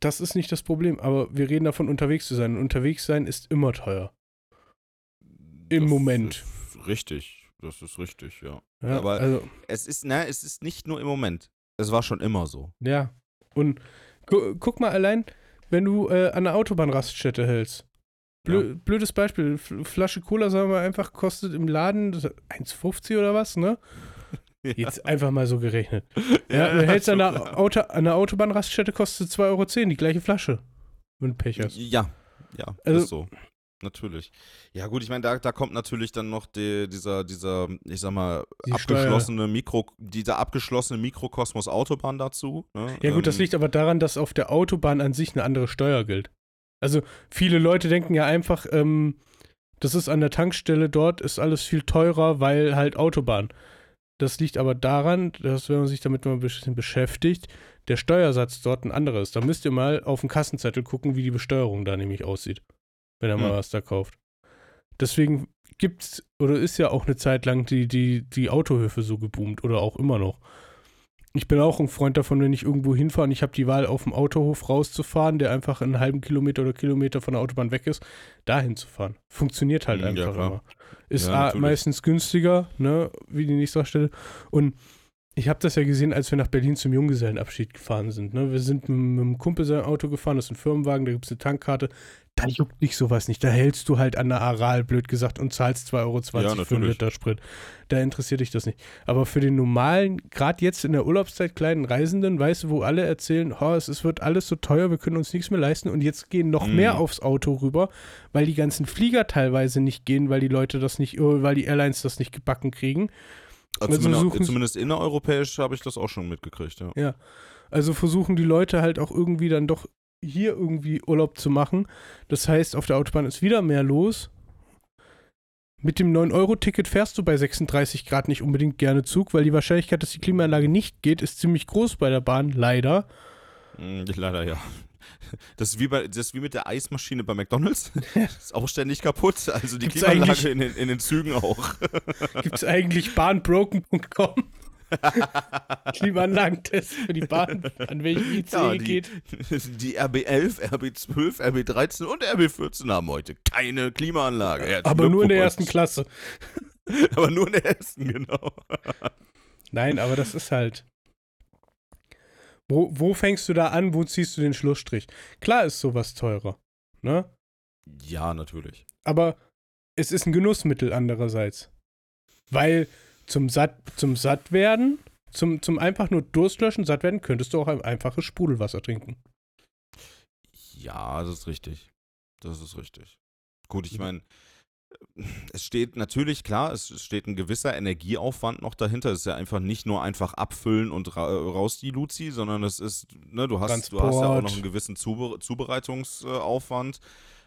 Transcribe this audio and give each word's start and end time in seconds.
Das 0.00 0.20
ist 0.20 0.34
nicht 0.34 0.50
das 0.50 0.62
Problem, 0.62 0.98
aber 0.98 1.28
wir 1.34 1.48
reden 1.50 1.66
davon, 1.66 1.88
unterwegs 1.88 2.26
zu 2.26 2.34
sein. 2.34 2.56
Und 2.56 2.62
unterwegs 2.62 3.04
sein 3.06 3.26
ist 3.26 3.50
immer 3.50 3.72
teuer. 3.72 4.12
Im 5.68 5.82
Das 5.84 5.90
Moment. 5.90 6.44
Richtig, 6.86 7.48
das 7.60 7.80
ist 7.82 7.98
richtig, 7.98 8.40
ja. 8.40 8.60
Ja, 8.82 8.98
Aber- 8.98 9.20
also, 9.20 9.42
Es 9.68 9.86
ist, 9.86 10.04
ne, 10.04 10.26
es 10.26 10.42
ist 10.42 10.62
nicht 10.64 10.88
nur 10.88 11.00
im 11.00 11.06
Moment. 11.06 11.50
Es 11.76 11.92
war 11.92 12.02
schon 12.02 12.20
immer 12.20 12.46
so. 12.46 12.72
Ja. 12.80 13.14
Und 13.54 13.80
gu 14.26 14.54
guck 14.58 14.80
mal 14.80 14.90
allein, 14.90 15.24
wenn 15.70 15.84
du 15.84 16.08
äh, 16.08 16.28
an 16.28 16.46
einer 16.46 16.54
Autobahnraststätte 16.56 17.46
hältst. 17.46 17.86
Blö 18.44 18.74
Blödes 18.74 19.12
Beispiel. 19.12 19.58
Flasche 19.58 20.20
Cola, 20.20 20.48
sagen 20.50 20.70
wir 20.70 20.80
einfach 20.80 21.12
kostet 21.12 21.52
im 21.54 21.68
Laden 21.68 22.12
das- 22.12 22.24
1,50 22.48 23.18
oder 23.18 23.34
was, 23.34 23.56
ne? 23.56 23.78
Jetzt 24.62 25.04
einfach 25.06 25.30
mal 25.30 25.46
so 25.46 25.58
gerechnet. 25.58 26.04
Ja, 26.50 26.72
du 26.72 26.86
hältst 26.86 27.08
an 27.08 27.20
einer, 27.20 27.58
Auto 27.58 27.80
an 27.80 27.90
einer 27.90 28.14
Autobahnraststätte, 28.14 28.92
kostet 28.92 29.28
2,10 29.28 29.40
Euro, 29.48 29.64
die 29.90 29.96
gleiche 29.96 30.20
Flasche. 30.20 30.58
Wenn 31.18 31.30
du 31.30 31.36
Pech 31.36 31.60
hast. 31.60 31.76
Ja, 31.76 32.10
ja, 32.56 32.66
Also- 32.84 32.98
ist 33.00 33.08
so. 33.08 33.26
Natürlich. 33.82 34.30
Ja, 34.72 34.86
gut, 34.88 35.02
ich 35.02 35.08
meine, 35.08 35.22
da, 35.22 35.38
da 35.38 35.52
kommt 35.52 35.72
natürlich 35.72 36.12
dann 36.12 36.28
noch 36.28 36.46
die, 36.46 36.88
dieser, 36.88 37.24
dieser, 37.24 37.68
ich 37.84 38.00
sag 38.00 38.10
mal, 38.10 38.44
Die 38.66 38.72
Steuer. 38.78 38.98
abgeschlossene 38.98 39.46
Mikro, 39.48 39.86
dieser 39.98 40.38
abgeschlossene 40.38 41.00
Mikrokosmos 41.00 41.66
Autobahn 41.66 42.18
dazu. 42.18 42.66
Ne? 42.74 42.96
Ja 43.02 43.10
gut, 43.12 43.26
das 43.26 43.36
Ähm, 43.36 43.40
liegt 43.42 43.54
aber 43.54 43.68
daran, 43.68 43.98
dass 44.00 44.16
auf 44.18 44.34
der 44.34 44.50
Autobahn 44.52 45.00
an 45.00 45.12
sich 45.14 45.32
eine 45.34 45.44
andere 45.44 45.66
Steuer 45.68 46.04
gilt. 46.04 46.30
Also 46.82 47.02
viele 47.30 47.58
Leute 47.58 47.88
denken 47.88 48.14
ja 48.14 48.26
einfach, 48.26 48.66
ähm, 48.70 49.16
das 49.80 49.94
ist 49.94 50.08
an 50.08 50.20
der 50.20 50.30
Tankstelle 50.30 50.90
dort, 50.90 51.20
ist 51.22 51.38
alles 51.38 51.62
viel 51.62 51.82
teurer, 51.82 52.40
weil 52.40 52.76
halt 52.76 52.96
Autobahn. 52.96 53.48
Das 54.18 54.38
liegt 54.40 54.58
aber 54.58 54.74
daran, 54.74 55.32
dass 55.40 55.70
wenn 55.70 55.78
man 55.78 55.86
sich 55.86 56.00
damit 56.00 56.26
mal 56.26 56.32
ein 56.32 56.40
bisschen 56.40 56.74
beschäftigt, 56.74 57.48
der 57.88 57.96
Steuersatz 57.96 58.60
dort 58.60 58.84
ein 58.84 58.92
anderer 58.92 59.22
ist. 59.22 59.34
Da 59.34 59.40
müsst 59.40 59.64
ihr 59.64 59.70
mal 59.70 60.04
auf 60.04 60.20
den 60.20 60.28
Kassenzettel 60.28 60.82
gucken, 60.82 61.16
wie 61.16 61.22
die 61.22 61.30
Besteuerung 61.30 61.86
da 61.86 61.96
nämlich 61.96 62.24
aussieht, 62.24 62.60
wenn 63.20 63.30
mal 63.38 63.50
Hm. 63.50 63.56
was 63.56 63.70
da 63.70 63.80
kauft. 63.80 64.14
Deswegen 65.00 65.48
gibt's 65.78 66.22
oder 66.38 66.56
ist 66.58 66.78
ja 66.78 66.90
auch 66.90 67.06
eine 67.06 67.16
Zeit 67.16 67.46
lang 67.46 67.64
die, 67.66 67.88
die, 67.88 68.22
die 68.28 68.50
Autohöfe 68.50 69.02
so 69.02 69.18
geboomt 69.18 69.64
oder 69.64 69.78
auch 69.80 69.96
immer 69.96 70.18
noch. 70.18 70.40
Ich 71.32 71.46
bin 71.46 71.60
auch 71.60 71.78
ein 71.78 71.86
Freund 71.86 72.16
davon, 72.16 72.40
wenn 72.40 72.52
ich 72.52 72.64
irgendwo 72.64 72.94
hinfahre 72.96 73.26
und 73.26 73.30
ich 73.30 73.42
habe 73.42 73.52
die 73.52 73.68
Wahl, 73.68 73.86
auf 73.86 74.02
dem 74.02 74.12
Autohof 74.12 74.68
rauszufahren, 74.68 75.38
der 75.38 75.52
einfach 75.52 75.80
einen 75.80 76.00
halben 76.00 76.20
Kilometer 76.20 76.62
oder 76.62 76.72
Kilometer 76.72 77.20
von 77.20 77.34
der 77.34 77.40
Autobahn 77.40 77.70
weg 77.70 77.86
ist, 77.86 78.04
dahin 78.46 78.74
zu 78.74 78.88
fahren. 78.88 79.14
Funktioniert 79.28 79.86
halt 79.86 80.00
ja, 80.00 80.08
einfach 80.08 80.32
klar. 80.34 80.46
immer. 80.48 80.62
Ist 81.08 81.28
Ja, 81.28 81.52
meistens 81.54 82.02
günstiger, 82.02 82.68
ne, 82.78 83.10
wie 83.28 83.46
die 83.46 83.54
nächste 83.54 83.84
Stelle. 83.84 84.10
Und 84.50 84.74
ich 85.40 85.48
habe 85.48 85.58
das 85.60 85.74
ja 85.74 85.84
gesehen, 85.84 86.12
als 86.12 86.30
wir 86.30 86.36
nach 86.36 86.48
Berlin 86.48 86.76
zum 86.76 86.92
Junggesellenabschied 86.92 87.72
gefahren 87.72 88.10
sind. 88.10 88.34
Ne? 88.34 88.52
Wir 88.52 88.58
sind 88.60 88.90
mit, 88.90 88.98
mit 88.98 89.22
einem 89.22 89.38
Kumpel 89.38 89.64
sein 89.64 89.80
Auto 89.80 90.10
gefahren, 90.10 90.36
das 90.36 90.44
ist 90.46 90.50
ein 90.52 90.56
Firmenwagen, 90.56 91.06
da 91.06 91.12
gibt 91.12 91.24
es 91.24 91.30
eine 91.32 91.38
Tankkarte. 91.38 91.88
Da 92.36 92.46
juckt 92.46 92.80
dich 92.82 92.96
sowas 92.96 93.26
nicht. 93.26 93.42
Da 93.42 93.48
hältst 93.48 93.88
du 93.88 93.98
halt 93.98 94.16
an 94.16 94.28
der 94.28 94.40
Aral, 94.40 94.84
blöd 94.84 95.08
gesagt, 95.08 95.38
und 95.38 95.52
zahlst 95.52 95.88
2,20 95.92 95.98
Euro 95.98 96.20
Ja, 96.58 96.64
für 96.64 96.76
einen. 96.76 96.84
Liter 96.84 97.10
Sprit. 97.10 97.40
Da 97.88 98.00
interessiert 98.00 98.40
dich 98.40 98.50
das 98.50 98.66
nicht. 98.66 98.78
Aber 99.06 99.24
für 99.26 99.40
den 99.40 99.56
normalen, 99.56 100.18
gerade 100.30 100.64
jetzt 100.64 100.84
in 100.84 100.92
der 100.92 101.06
Urlaubszeit, 101.06 101.56
kleinen 101.56 101.86
Reisenden, 101.86 102.38
weißt 102.38 102.64
du, 102.64 102.68
wo 102.70 102.82
alle 102.82 103.02
erzählen, 103.04 103.52
oh, 103.58 103.72
es, 103.74 103.88
es 103.88 104.04
wird 104.04 104.22
alles 104.22 104.46
so 104.46 104.56
teuer, 104.56 104.90
wir 104.90 104.98
können 104.98 105.16
uns 105.16 105.32
nichts 105.32 105.50
mehr 105.50 105.60
leisten 105.60 105.88
und 105.88 106.02
jetzt 106.02 106.30
gehen 106.30 106.50
noch 106.50 106.66
Mhm. 106.66 106.76
mehr 106.76 106.98
aufs 106.98 107.20
Auto 107.20 107.54
rüber, 107.54 107.88
weil 108.32 108.44
die 108.46 108.54
ganzen 108.54 108.84
Flieger 108.86 109.26
teilweise 109.26 109.80
nicht 109.80 110.04
gehen, 110.04 110.28
weil 110.28 110.40
die 110.40 110.48
Leute 110.48 110.78
das 110.78 110.98
nicht, 110.98 111.18
äh, 111.18 111.42
weil 111.42 111.54
die 111.54 111.64
Airlines 111.64 112.02
das 112.02 112.18
nicht 112.18 112.32
gebacken 112.32 112.70
kriegen. 112.70 113.10
Also 113.80 113.94
Also 113.94 114.10
zumindest, 114.10 114.44
zumindest 114.44 114.76
innereuropäisch 114.76 115.58
habe 115.58 115.74
ich 115.74 115.80
das 115.80 115.96
auch 115.96 116.08
schon 116.08 116.28
mitgekriegt, 116.28 116.80
ja. 116.96 117.14
Also 117.70 117.94
versuchen 117.94 118.36
die 118.36 118.44
Leute 118.44 118.82
halt 118.82 118.98
auch 118.98 119.10
irgendwie 119.10 119.48
dann 119.48 119.66
doch 119.66 119.86
hier 120.22 120.50
irgendwie 120.50 121.02
Urlaub 121.06 121.38
zu 121.38 121.50
machen. 121.50 121.86
Das 122.28 122.48
heißt, 122.48 122.76
auf 122.76 122.86
der 122.86 122.96
Autobahn 122.96 123.26
ist 123.26 123.42
wieder 123.42 123.62
mehr 123.62 123.82
los. 123.82 124.30
Mit 125.82 125.98
dem 125.98 126.12
9-Euro-Ticket 126.12 126.88
fährst 126.88 127.16
du 127.16 127.22
bei 127.22 127.38
36 127.38 128.04
Grad 128.04 128.28
nicht 128.28 128.42
unbedingt 128.42 128.76
gerne 128.76 129.02
Zug, 129.02 129.32
weil 129.32 129.44
die 129.44 129.52
Wahrscheinlichkeit, 129.54 130.02
dass 130.02 130.10
die 130.10 130.18
Klimaanlage 130.18 130.68
nicht 130.68 131.00
geht, 131.00 131.22
ist 131.22 131.38
ziemlich 131.38 131.66
groß 131.66 131.96
bei 131.96 132.10
der 132.10 132.20
Bahn, 132.20 132.50
leider. 132.50 133.06
Hm, 133.76 134.04
leider 134.14 134.44
ja. 134.44 134.58
Das 135.56 135.70
ist, 135.70 135.78
wie 135.78 135.88
bei, 135.88 136.06
das 136.06 136.16
ist 136.16 136.34
wie 136.34 136.40
mit 136.40 136.54
der 136.54 136.66
Eismaschine 136.66 137.24
bei 137.24 137.34
McDonalds. 137.34 137.92
ist 138.14 138.54
auch 138.54 138.68
ständig 138.68 139.02
kaputt. 139.02 139.48
Also 139.48 139.78
die 139.78 139.88
Gibt's 139.88 140.04
Klimaanlage 140.04 140.48
in 140.48 140.58
den, 140.58 140.74
in 140.74 140.88
den 140.88 140.98
Zügen 140.98 141.32
auch. 141.34 141.74
Gibt 142.42 142.56
es 142.56 142.64
eigentlich 142.64 143.14
bahnbroken.com? 143.14 144.34
Klimaanlagentest 145.94 146.92
für 146.92 147.12
die 147.12 147.20
Bahn, 147.20 147.70
an 147.78 148.02
welchem 148.02 148.32
ICE 148.32 148.56
Ja, 148.56 148.72
die, 148.72 148.78
geht. 148.78 149.10
die 149.50 150.00
RB11, 150.00 150.68
RB12, 150.70 151.40
RB13 151.40 152.04
und 152.04 152.24
RB14 152.24 152.90
haben 152.90 153.08
heute 153.08 153.36
keine 153.48 153.92
Klimaanlage. 153.92 154.64
Herzlichen 154.64 154.86
Aber 154.86 155.08
nur 155.08 155.22
in 155.22 155.28
der 155.28 155.42
ersten. 155.42 155.64
Klasse. 155.64 156.06
Aber 157.14 157.30
nur 157.30 157.46
in 157.46 157.52
der 157.52 157.66
ersten, 157.66 158.08
genau. 158.12 158.52
Nein, 159.70 160.00
aber 160.00 160.16
das 160.16 160.34
ist 160.34 160.50
halt. 160.50 160.84
Wo, 162.70 162.88
wo 162.92 163.14
fängst 163.14 163.48
du 163.48 163.52
da 163.52 163.68
an? 163.68 163.94
Wo 163.94 164.04
ziehst 164.04 164.36
du 164.36 164.42
den 164.42 164.54
Schlussstrich? 164.54 165.08
Klar 165.40 165.64
ist 165.64 165.80
sowas 165.80 166.14
teurer. 166.14 166.56
Ne? 167.02 167.28
Ja, 168.02 168.32
natürlich. 168.32 168.86
Aber 169.02 169.36
es 169.96 170.12
ist 170.12 170.26
ein 170.26 170.32
Genussmittel 170.32 170.92
andererseits. 170.92 171.68
Weil 172.50 172.86
zum 173.26 173.48
Satt, 173.48 173.76
zum 173.96 174.14
Sattwerden, 174.14 175.00
zum, 175.32 175.62
zum 175.62 175.80
einfach 175.80 176.10
nur 176.10 176.22
Durstlöschen, 176.22 176.84
satt 176.84 177.02
werden, 177.02 177.20
könntest 177.20 177.52
du 177.54 177.60
auch 177.60 177.66
ein 177.66 177.80
einfaches 177.80 178.24
Sprudelwasser 178.24 178.80
trinken. 178.80 179.16
Ja, 180.74 181.24
das 181.24 181.40
ist 181.40 181.46
richtig. 181.48 181.90
Das 182.40 182.60
ist 182.60 182.78
richtig. 182.78 183.18
Gut, 183.66 183.86
ich 183.86 183.98
meine, 183.98 184.22
es 185.52 185.64
steht 185.64 185.96
natürlich, 185.96 186.44
klar, 186.44 186.72
es 186.72 187.00
steht 187.02 187.26
ein 187.26 187.36
gewisser 187.36 187.76
Energieaufwand 187.76 188.62
noch 188.62 188.74
dahinter. 188.74 189.10
Es 189.10 189.20
ist 189.20 189.26
ja 189.26 189.34
einfach 189.34 189.60
nicht 189.60 189.86
nur 189.86 190.02
einfach 190.02 190.34
abfüllen 190.34 190.90
und 190.90 191.16
ra 191.16 191.26
raus 191.26 191.78
die 191.78 191.90
Luzi, 191.90 192.30
sondern 192.30 192.64
es 192.64 192.80
ist, 192.80 193.06
ne, 193.26 193.48
du 193.48 193.60
hast, 193.60 193.92
du 193.92 194.00
hast 194.00 194.14
ja 194.14 194.20
auch 194.20 194.40
Transport. 194.40 194.44
noch 194.44 194.52
einen 194.52 194.62
gewissen 194.62 194.96
Zube 194.96 195.38
Zubereitungsaufwand. 195.40 197.00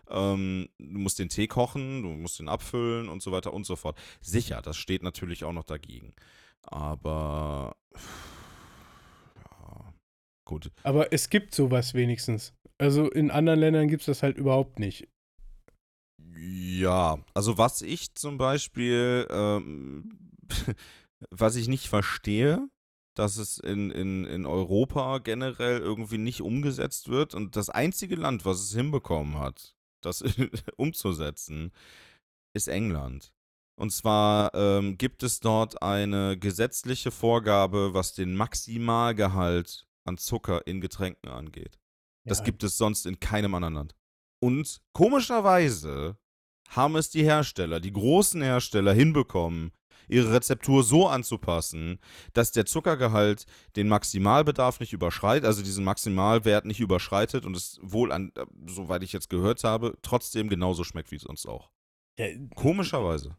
Ähm, 0.10 0.70
du 0.78 1.00
musst 1.00 1.20
den 1.20 1.30
Tee 1.30 1.48
kochen, 1.48 2.04
du 2.04 2.10
musst 2.10 2.40
den 2.40 2.50
abfüllen 2.50 3.10
und 3.10 3.22
so 3.22 3.32
weiter 3.32 3.54
und 3.54 3.66
so 3.66 3.76
fort. 3.76 3.98
Sicher, 4.22 4.62
das 4.62 4.78
steht 4.78 5.04
natürlich 5.04 5.44
auch 5.44 5.54
noch 5.54 5.64
dagegen. 5.64 6.14
Aber 6.64 7.76
ja, 9.36 9.94
gut. 10.46 10.72
Aber 10.84 11.12
es 11.14 11.30
gibt 11.30 11.56
sowas 11.56 11.94
wenigstens. 11.94 12.54
Also 12.78 13.10
in 13.10 13.32
anderen 13.32 13.60
Ländern 13.60 13.88
gibt 13.88 14.02
es 14.02 14.08
das 14.08 14.24
halt 14.24 14.38
überhaupt 14.38 14.80
nicht. 14.80 15.08
Ja, 16.46 17.20
also 17.34 17.58
was 17.58 17.82
ich 17.82 18.16
zum 18.16 18.38
Beispiel, 18.38 19.28
ähm, 19.30 20.18
was 21.32 21.56
ich 21.56 21.68
nicht 21.70 21.88
verstehe, 21.88 22.68
dass 23.16 23.38
es 23.38 23.60
in, 23.60 23.92
in, 23.92 24.26
in 24.26 24.46
Europa 24.46 25.20
generell 25.20 25.80
irgendwie 25.80 26.18
nicht 26.18 26.42
umgesetzt 26.42 27.08
wird 27.10 27.34
und 27.34 27.56
das 27.56 27.70
einzige 27.70 28.16
Land, 28.16 28.44
was 28.44 28.60
es 28.62 28.74
hinbekommen 28.74 29.40
hat, 29.40 29.76
das 30.02 30.22
umzusetzen, 30.78 31.72
ist 32.54 32.68
England. 32.68 33.32
Und 33.80 33.92
zwar 33.92 34.54
ähm, 34.54 34.98
gibt 34.98 35.24
es 35.24 35.40
dort 35.40 35.82
eine 35.82 36.38
gesetzliche 36.38 37.12
Vorgabe, 37.12 37.94
was 37.94 38.14
den 38.14 38.36
Maximalgehalt 38.36 39.88
an 40.06 40.18
Zucker 40.18 40.68
in 40.68 40.82
Getränken 40.82 41.30
angeht. 41.30 41.80
Das 42.26 42.40
Ja. 42.40 42.46
gibt 42.46 42.64
es 42.64 42.78
sonst 42.78 43.06
in 43.06 43.20
keinem 43.20 43.56
anderen 43.56 43.76
Land. 43.76 43.96
Und 44.42 44.82
komischerweise 44.94 46.18
haben 46.70 46.96
es 46.96 47.10
die 47.10 47.24
Hersteller, 47.24 47.80
die 47.80 47.94
großen 47.94 48.42
Hersteller 48.42 48.94
hinbekommen, 48.94 49.72
ihre 50.08 50.34
Rezeptur 50.34 50.84
so 50.84 51.08
anzupassen, 51.08 52.00
dass 52.34 52.52
der 52.52 52.66
Zuckergehalt 52.66 53.46
den 53.76 53.88
Maximalbedarf 53.88 54.80
nicht 54.80 54.94
überschreitet, 54.94 55.46
also 55.46 55.64
diesen 55.64 55.86
Maximalwert 55.86 56.66
nicht 56.66 56.80
überschreitet 56.80 57.46
und 57.46 57.56
es 57.56 57.80
wohl 57.82 58.12
an, 58.12 58.32
äh, 58.36 58.46
soweit 58.68 59.04
ich 59.04 59.14
jetzt 59.14 59.30
gehört 59.30 59.64
habe, 59.64 59.98
trotzdem 60.02 60.50
genauso 60.50 60.84
schmeckt 60.84 61.12
wie 61.12 61.20
sonst 61.20 61.46
auch. 61.46 61.70
Ja, 62.20 62.28
Komischerweise. 62.56 63.38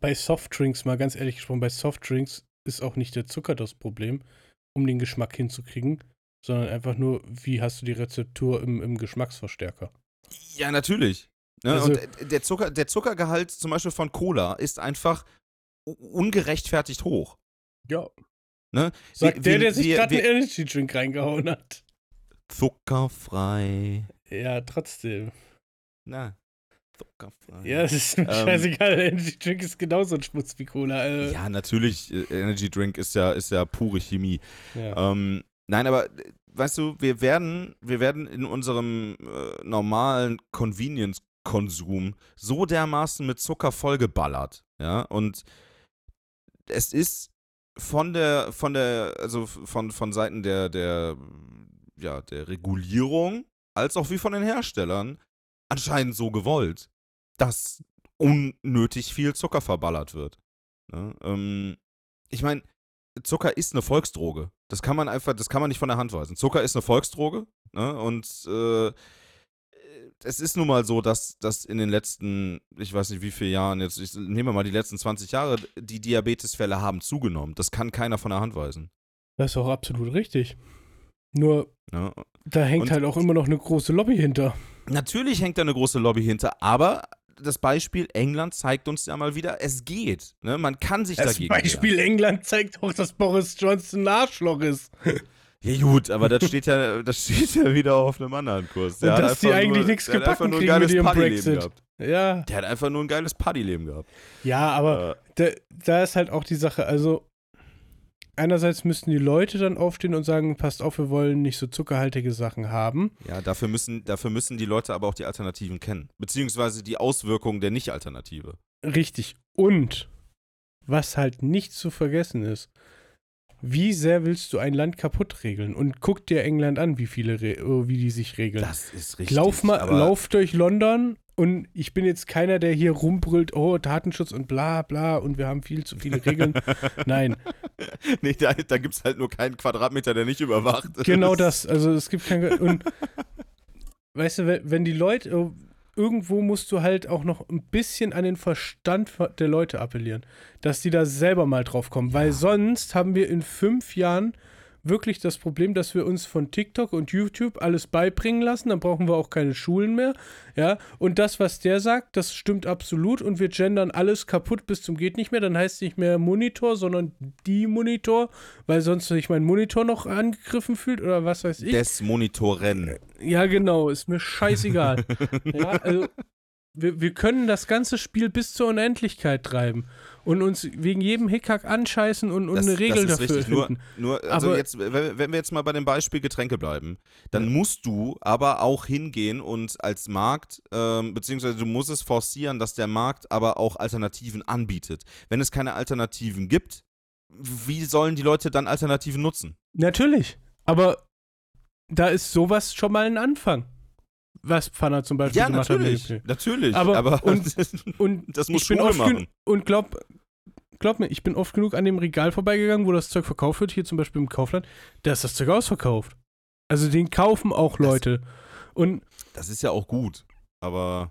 bei 0.00 0.14
Softdrinks, 0.14 0.84
mal 0.84 0.96
ganz 0.96 1.16
ehrlich 1.16 1.36
gesprochen, 1.36 1.60
bei 1.60 1.68
Softdrinks 1.68 2.46
ist 2.66 2.82
auch 2.82 2.96
nicht 2.96 3.14
der 3.16 3.26
Zucker 3.26 3.54
das 3.54 3.74
Problem, 3.74 4.22
um 4.74 4.86
den 4.86 4.98
Geschmack 4.98 5.36
hinzukriegen, 5.36 6.02
sondern 6.44 6.68
einfach 6.68 6.96
nur, 6.96 7.22
wie 7.26 7.60
hast 7.60 7.82
du 7.82 7.86
die 7.86 7.92
Rezeptur 7.92 8.62
im, 8.62 8.82
im 8.82 8.96
Geschmacksverstärker. 8.96 9.92
Ja, 10.56 10.70
natürlich. 10.70 11.28
Ne? 11.64 11.72
Also- 11.72 11.86
und 11.92 11.96
äh, 11.98 12.26
der, 12.26 12.42
Zucker, 12.42 12.70
der 12.70 12.86
Zuckergehalt 12.86 13.50
zum 13.50 13.70
Beispiel 13.70 13.90
von 13.90 14.12
Cola 14.12 14.52
ist 14.54 14.78
einfach 14.78 15.24
ungerechtfertigt 15.84 17.04
hoch. 17.04 17.36
Ja. 17.90 18.08
Ne? 18.72 18.90
Sagt 19.12 19.36
Wir- 19.36 19.42
der, 19.42 19.52
wir- 19.52 19.58
der 19.60 19.74
sich 19.74 19.86
wir- 19.86 19.96
gerade 19.96 20.10
wir- 20.16 20.24
einen 20.24 20.36
Energy 20.42 20.64
Drink 20.64 20.94
reingehauen 20.94 21.48
hat. 21.50 21.84
Zuckerfrei. 22.48 24.06
Ja, 24.30 24.60
trotzdem. 24.60 25.30
Na, 26.06 26.36
zuckerfrei. 26.98 27.66
Ja, 27.68 27.82
es 27.82 27.92
ist 27.92 28.18
mir 28.18 28.28
Ähm, 28.28 28.46
scheißegal. 28.46 29.00
Energy 29.00 29.38
Drink 29.38 29.62
ist 29.62 29.78
genauso 29.78 30.16
ein 30.16 30.22
Schmutz 30.22 30.54
wie 30.58 30.64
Cola. 30.66 31.04
Äh, 31.06 31.32
Ja, 31.32 31.48
natürlich, 31.48 32.12
äh, 32.12 32.24
Energy 32.30 32.68
Drink 32.70 32.98
ist 32.98 33.14
ja, 33.14 33.32
ist 33.32 33.50
ja 33.50 33.64
pure 33.64 34.00
Chemie. 34.00 34.40
ja. 34.74 35.10
Ähm, 35.12 35.44
nein, 35.66 35.86
aber 35.86 36.08
weißt 36.52 36.78
du, 36.78 36.96
wir 37.00 37.20
werden, 37.20 37.74
wir 37.80 38.00
werden 38.00 38.26
in 38.26 38.44
unserem 38.44 39.16
äh, 39.20 39.64
normalen 39.64 40.38
Convenience-Konsum 41.44 42.14
so 42.36 42.66
dermaßen 42.66 43.26
mit 43.26 43.38
Zucker 43.38 43.72
vollgeballert, 43.72 44.64
ja, 44.80 45.02
und 45.02 45.44
es 46.66 46.92
ist 46.92 47.30
von 47.78 48.12
der, 48.12 48.52
von 48.52 48.74
der, 48.74 49.14
also 49.18 49.46
von, 49.46 49.90
von 49.90 50.12
Seiten 50.12 50.42
der, 50.42 50.68
der, 50.68 51.16
ja, 51.96 52.22
der 52.22 52.48
Regulierung, 52.48 53.44
als 53.74 53.96
auch 53.96 54.10
wie 54.10 54.18
von 54.18 54.32
den 54.32 54.42
Herstellern, 54.42 55.18
anscheinend 55.68 56.14
so 56.14 56.30
gewollt, 56.30 56.88
dass 57.36 57.82
unnötig 58.16 59.12
viel 59.12 59.34
Zucker 59.34 59.60
verballert 59.60 60.14
wird. 60.14 60.38
Ne? 60.92 61.14
Ähm, 61.22 61.76
ich 62.30 62.42
meine, 62.42 62.62
Zucker 63.22 63.56
ist 63.56 63.72
eine 63.72 63.82
Volksdroge. 63.82 64.50
Das 64.68 64.82
kann 64.82 64.96
man 64.96 65.08
einfach, 65.08 65.34
das 65.34 65.48
kann 65.48 65.60
man 65.60 65.68
nicht 65.68 65.78
von 65.78 65.88
der 65.88 65.98
Hand 65.98 66.12
weisen. 66.12 66.36
Zucker 66.36 66.62
ist 66.62 66.74
eine 66.74 66.82
Volksdroge, 66.82 67.46
ne? 67.72 67.96
Und 67.96 68.26
äh, 68.46 68.92
es 70.24 70.40
ist 70.40 70.56
nun 70.56 70.66
mal 70.66 70.84
so, 70.84 71.00
dass, 71.00 71.38
dass 71.38 71.64
in 71.64 71.78
den 71.78 71.88
letzten, 71.88 72.60
ich 72.78 72.92
weiß 72.92 73.10
nicht 73.10 73.22
wie 73.22 73.30
viele 73.30 73.50
Jahren, 73.50 73.80
jetzt 73.80 73.98
ich, 73.98 74.14
nehmen 74.14 74.48
wir 74.48 74.52
mal 74.52 74.64
die 74.64 74.70
letzten 74.70 74.98
20 74.98 75.30
Jahre, 75.32 75.56
die 75.78 76.00
Diabetesfälle 76.00 76.80
haben 76.80 77.00
zugenommen. 77.00 77.54
Das 77.54 77.70
kann 77.70 77.92
keiner 77.92 78.18
von 78.18 78.30
der 78.30 78.40
Hand 78.40 78.54
weisen. 78.54 78.90
Das 79.36 79.52
ist 79.52 79.56
auch 79.56 79.68
absolut 79.68 80.12
richtig. 80.14 80.56
Nur, 81.32 81.70
Ne? 81.92 82.12
da 82.46 82.64
hängt 82.64 82.84
Und- 82.84 82.90
halt 82.90 83.04
auch 83.04 83.16
immer 83.16 83.34
noch 83.34 83.46
eine 83.46 83.58
große 83.58 83.92
Lobby 83.92 84.16
hinter. 84.16 84.54
Natürlich 84.88 85.40
hängt 85.42 85.58
da 85.58 85.62
eine 85.62 85.74
große 85.74 85.98
Lobby 85.98 86.22
hinter, 86.22 86.62
aber 86.62 87.02
das 87.40 87.58
Beispiel 87.58 88.06
England 88.14 88.54
zeigt 88.54 88.86
uns 88.88 89.06
ja 89.06 89.16
mal 89.16 89.34
wieder, 89.34 89.60
es 89.60 89.84
geht. 89.84 90.34
Ne? 90.42 90.56
Man 90.56 90.78
kann 90.78 91.04
sich 91.04 91.16
Das 91.16 91.32
dagegen 91.34 91.48
Beispiel 91.48 91.98
England 91.98 92.44
zeigt 92.44 92.82
auch, 92.82 92.92
dass 92.92 93.12
Boris 93.12 93.56
Johnson 93.58 94.02
ein 94.02 94.08
Arschloch 94.08 94.60
ist. 94.60 94.90
Ja 95.64 95.80
gut, 95.80 96.10
aber 96.10 96.28
das 96.28 96.46
steht 96.46 96.66
ja, 96.66 97.02
das 97.02 97.24
steht 97.24 97.54
ja 97.54 97.72
wieder 97.74 97.96
auf 97.96 98.20
einem 98.20 98.34
anderen 98.34 98.68
Kurs. 98.68 98.98
Der 98.98 99.14
Und 99.16 99.22
hat 99.22 99.30
dass 99.30 99.40
die 99.40 99.50
eigentlich 99.52 99.78
nur- 99.78 99.86
nichts 99.86 100.06
der 100.06 100.14
hat 100.16 100.22
einfach 100.28 100.44
gebacken 100.46 100.50
nur 100.50 100.58
ein 100.60 100.60
kriegen 100.60 100.72
mit 100.72 100.80
geiles 100.80 100.94
ihrem 100.94 101.04
Partyleben 101.06 101.34
Brexit. 101.44 101.58
gehabt. 101.58 101.82
Ja. 101.98 102.42
Der 102.42 102.56
hat 102.56 102.64
einfach 102.64 102.90
nur 102.90 103.04
ein 103.04 103.08
geiles 103.08 103.34
Partyleben 103.34 103.86
gehabt. 103.86 104.10
Ja, 104.42 104.70
aber 104.72 105.12
Äh, 105.12 105.14
da, 105.36 105.44
da 105.86 106.02
ist 106.02 106.16
halt 106.16 106.30
auch 106.30 106.44
die 106.44 106.54
Sache, 106.56 106.86
also 106.86 107.26
einerseits 108.36 108.84
müssten 108.84 109.10
die 109.10 109.18
Leute 109.18 109.58
dann 109.58 109.78
aufstehen 109.78 110.14
und 110.14 110.24
sagen, 110.24 110.56
passt 110.56 110.82
auf, 110.82 110.98
wir 110.98 111.08
wollen 111.08 111.42
nicht 111.42 111.56
so 111.56 111.66
zuckerhaltige 111.66 112.32
Sachen 112.32 112.70
haben. 112.70 113.12
ja, 113.28 113.40
dafür 113.40 113.68
müssen, 113.68 114.04
dafür 114.04 114.30
müssen 114.30 114.58
die 114.58 114.64
Leute 114.66 114.92
aber 114.92 115.06
auch 115.08 115.14
die 115.14 115.24
Alternativen 115.24 115.80
kennen. 115.80 116.08
Beziehungsweise 116.18 116.82
die 116.82 116.96
Auswirkungen 116.96 117.60
der 117.60 117.70
Nicht-Alternative. 117.70 118.54
Richtig. 118.84 119.36
Und 119.56 120.08
was 120.86 121.16
halt 121.16 121.42
nicht 121.42 121.72
zu 121.72 121.90
vergessen 121.90 122.42
ist, 122.42 122.68
wie 123.66 123.92
sehr 123.94 124.24
willst 124.24 124.52
du 124.52 124.58
ein 124.58 124.74
Land 124.74 124.98
kaputt 124.98 125.42
regeln? 125.42 125.74
Und 125.74 126.00
guck 126.00 126.26
dir 126.26 126.44
England 126.44 126.78
an, 126.78 126.98
wie 126.98 127.06
viele, 127.06 127.40
Re 127.40 127.56
äh, 127.56 127.88
wie 127.88 127.96
die 127.96 128.10
sich 128.10 128.36
regeln. 128.36 128.62
Das 128.62 128.92
ist 128.92 129.18
richtig. 129.18 129.34
Lauf 129.34 129.62
mal, 129.62 129.78
lauf 129.88 130.28
durch 130.28 130.52
London 130.52 131.16
und 131.34 131.66
ich 131.72 131.94
bin 131.94 132.04
jetzt 132.04 132.28
keiner, 132.28 132.58
der 132.58 132.72
hier 132.72 132.92
rumbrüllt, 132.92 133.56
oh, 133.56 133.78
Datenschutz 133.78 134.32
und 134.32 134.46
bla 134.48 134.82
bla 134.82 135.16
und 135.16 135.38
wir 135.38 135.46
haben 135.46 135.62
viel 135.62 135.84
zu 135.84 135.96
viele 135.98 136.24
Regeln. 136.24 136.54
Nein, 137.06 137.36
nee, 138.20 138.34
da, 138.34 138.52
da 138.52 138.78
gibt 138.78 138.94
es 138.94 139.04
halt 139.04 139.18
nur 139.18 139.30
keinen 139.30 139.56
Quadratmeter, 139.56 140.12
der 140.12 140.26
nicht 140.26 140.40
überwacht 140.40 140.96
ist. 140.96 141.04
genau 141.04 141.34
das. 141.34 141.66
Also 141.66 141.92
es 141.92 142.10
gibt 142.10 142.26
kein. 142.26 142.58
Und 142.58 142.84
weißt 144.14 144.40
du, 144.40 144.60
wenn 144.64 144.84
die 144.84 144.92
Leute. 144.92 145.52
Irgendwo 145.96 146.40
musst 146.40 146.72
du 146.72 146.82
halt 146.82 147.08
auch 147.08 147.24
noch 147.24 147.48
ein 147.48 147.62
bisschen 147.62 148.12
an 148.12 148.24
den 148.24 148.36
Verstand 148.36 149.12
der 149.38 149.48
Leute 149.48 149.80
appellieren, 149.80 150.26
dass 150.60 150.80
die 150.80 150.90
da 150.90 151.04
selber 151.04 151.46
mal 151.46 151.64
drauf 151.64 151.90
kommen. 151.90 152.12
Weil 152.12 152.32
sonst 152.32 152.94
haben 152.94 153.14
wir 153.14 153.28
in 153.28 153.42
fünf 153.42 153.96
Jahren 153.96 154.34
wirklich 154.84 155.18
das 155.18 155.38
Problem, 155.38 155.74
dass 155.74 155.94
wir 155.94 156.06
uns 156.06 156.26
von 156.26 156.50
TikTok 156.50 156.92
und 156.92 157.10
YouTube 157.12 157.60
alles 157.62 157.86
beibringen 157.86 158.42
lassen. 158.42 158.68
Dann 158.68 158.80
brauchen 158.80 159.08
wir 159.08 159.14
auch 159.14 159.30
keine 159.30 159.54
Schulen 159.54 159.94
mehr. 159.94 160.14
Ja, 160.56 160.78
und 160.98 161.18
das, 161.18 161.40
was 161.40 161.58
der 161.58 161.80
sagt, 161.80 162.16
das 162.16 162.34
stimmt 162.34 162.66
absolut. 162.66 163.22
Und 163.22 163.40
wir 163.40 163.48
gendern 163.48 163.90
alles 163.90 164.26
kaputt 164.26 164.66
bis 164.66 164.82
zum 164.82 164.96
geht 164.96 165.16
nicht 165.16 165.32
mehr. 165.32 165.40
Dann 165.40 165.56
heißt 165.56 165.76
es 165.76 165.80
nicht 165.80 165.98
mehr 165.98 166.18
Monitor, 166.18 166.76
sondern 166.76 167.12
die 167.46 167.66
Monitor, 167.66 168.30
weil 168.66 168.80
sonst 168.80 169.08
sich 169.08 169.28
mein 169.28 169.44
Monitor 169.44 169.84
noch 169.84 170.06
angegriffen 170.06 170.76
fühlt 170.76 171.00
oder 171.00 171.24
was 171.24 171.44
weiß 171.44 171.62
ich. 171.62 171.72
Des 171.72 172.02
Monitoren. 172.02 172.98
Ja, 173.20 173.46
genau, 173.46 173.88
ist 173.88 174.08
mir 174.08 174.20
scheißegal. 174.20 175.04
ja, 175.44 175.70
also 175.70 176.06
wir, 176.74 177.00
wir 177.00 177.14
können 177.14 177.46
das 177.46 177.66
ganze 177.66 177.98
Spiel 177.98 178.28
bis 178.28 178.52
zur 178.52 178.68
Unendlichkeit 178.68 179.44
treiben 179.44 179.86
und 180.24 180.42
uns 180.42 180.64
wegen 180.72 181.00
jedem 181.00 181.28
Hickhack 181.28 181.64
anscheißen 181.64 182.30
und, 182.30 182.48
und 182.48 182.56
Das- 182.56 182.66
eine 182.66 182.78
Regel 182.78 183.06
das 183.06 183.18
ist 183.18 183.20
dafür 183.22 183.36
richtig. 183.36 183.54
Nur, 183.54 183.66
finden. 183.66 183.82
nur 183.96 184.24
also 184.24 184.48
Aber- 184.48 184.56
jetzt, 184.56 184.78
wenn 184.78 185.32
wir 185.32 185.36
jetzt 185.38 185.52
mal 185.52 185.62
bei 185.62 185.72
dem 185.72 185.84
Beispiel 185.84 186.20
Getränke 186.20 186.58
bleiben, 186.58 186.98
dann 187.30 187.48
musst 187.52 187.86
du 187.86 188.16
aber 188.20 188.62
auch 188.62 188.86
hingehen 188.86 189.40
und 189.40 189.82
als 189.84 190.08
Markt, 190.08 190.62
ähm, 190.72 191.14
beziehungsweise 191.14 191.56
du 191.56 191.66
musst 191.66 191.90
es 191.90 192.02
forcieren, 192.02 192.58
dass 192.58 192.74
der 192.74 192.86
Markt 192.86 193.30
aber 193.32 193.58
auch 193.58 193.76
Alternativen 193.76 194.42
anbietet. 194.42 195.02
Wenn 195.28 195.40
es 195.40 195.50
keine 195.50 195.74
Alternativen 195.74 196.48
gibt, 196.48 196.82
wie 197.28 197.84
sollen 197.84 198.14
die 198.16 198.22
Leute 198.22 198.50
dann 198.50 198.66
Alternativen 198.68 199.20
nutzen? 199.20 199.56
Natürlich, 199.72 200.38
aber 200.64 201.04
da 201.92 202.08
ist 202.08 202.32
sowas 202.32 202.74
schon 202.74 202.92
mal 202.92 203.06
ein 203.06 203.18
Anfang. 203.18 203.66
Was 204.46 204.68
Pfanner 204.68 205.02
zum 205.04 205.16
Beispiel 205.16 205.38
Ja, 205.40 205.46
gemacht 205.46 205.70
natürlich, 205.70 206.10
hat. 206.10 206.26
natürlich. 206.26 206.76
Aber- 206.76 206.96
Aber, 206.98 207.24
und- 207.24 207.54
Und 207.98 208.24
das 208.36 208.48
muss 208.48 208.62
ich 208.62 208.68
bin 208.68 208.78
Schule 208.78 208.90
oft 208.90 208.98
gen- 208.98 209.12
machen. 209.14 209.26
Und 209.44 209.64
glaub, 209.64 209.98
glaub 210.84 211.00
mir, 211.00 211.06
ich 211.06 211.22
bin 211.22 211.34
oft 211.34 211.54
genug 211.54 211.72
an 211.72 211.86
dem 211.86 211.96
Regal 211.96 212.30
vorbeigegangen, 212.30 212.86
wo 212.86 212.92
das 212.92 213.08
Zeug 213.08 213.24
verkauft 213.24 213.60
wird, 213.62 213.72
hier 213.72 213.86
zum 213.86 213.96
Beispiel 213.96 214.20
im 214.20 214.28
Kaufland, 214.28 214.66
da 215.02 215.12
ist 215.12 215.24
das 215.24 215.32
Zeug 215.34 215.48
ausverkauft. 215.48 216.14
Also 216.68 216.90
den 216.90 217.08
kaufen 217.08 217.54
auch 217.54 217.78
Das- 217.78 217.86
Leute. 217.86 218.20
Und 218.74 219.02
Das 219.32 219.48
ist 219.48 219.62
ja 219.62 219.70
auch 219.70 219.88
gut, 219.88 220.26
aber 220.60 221.10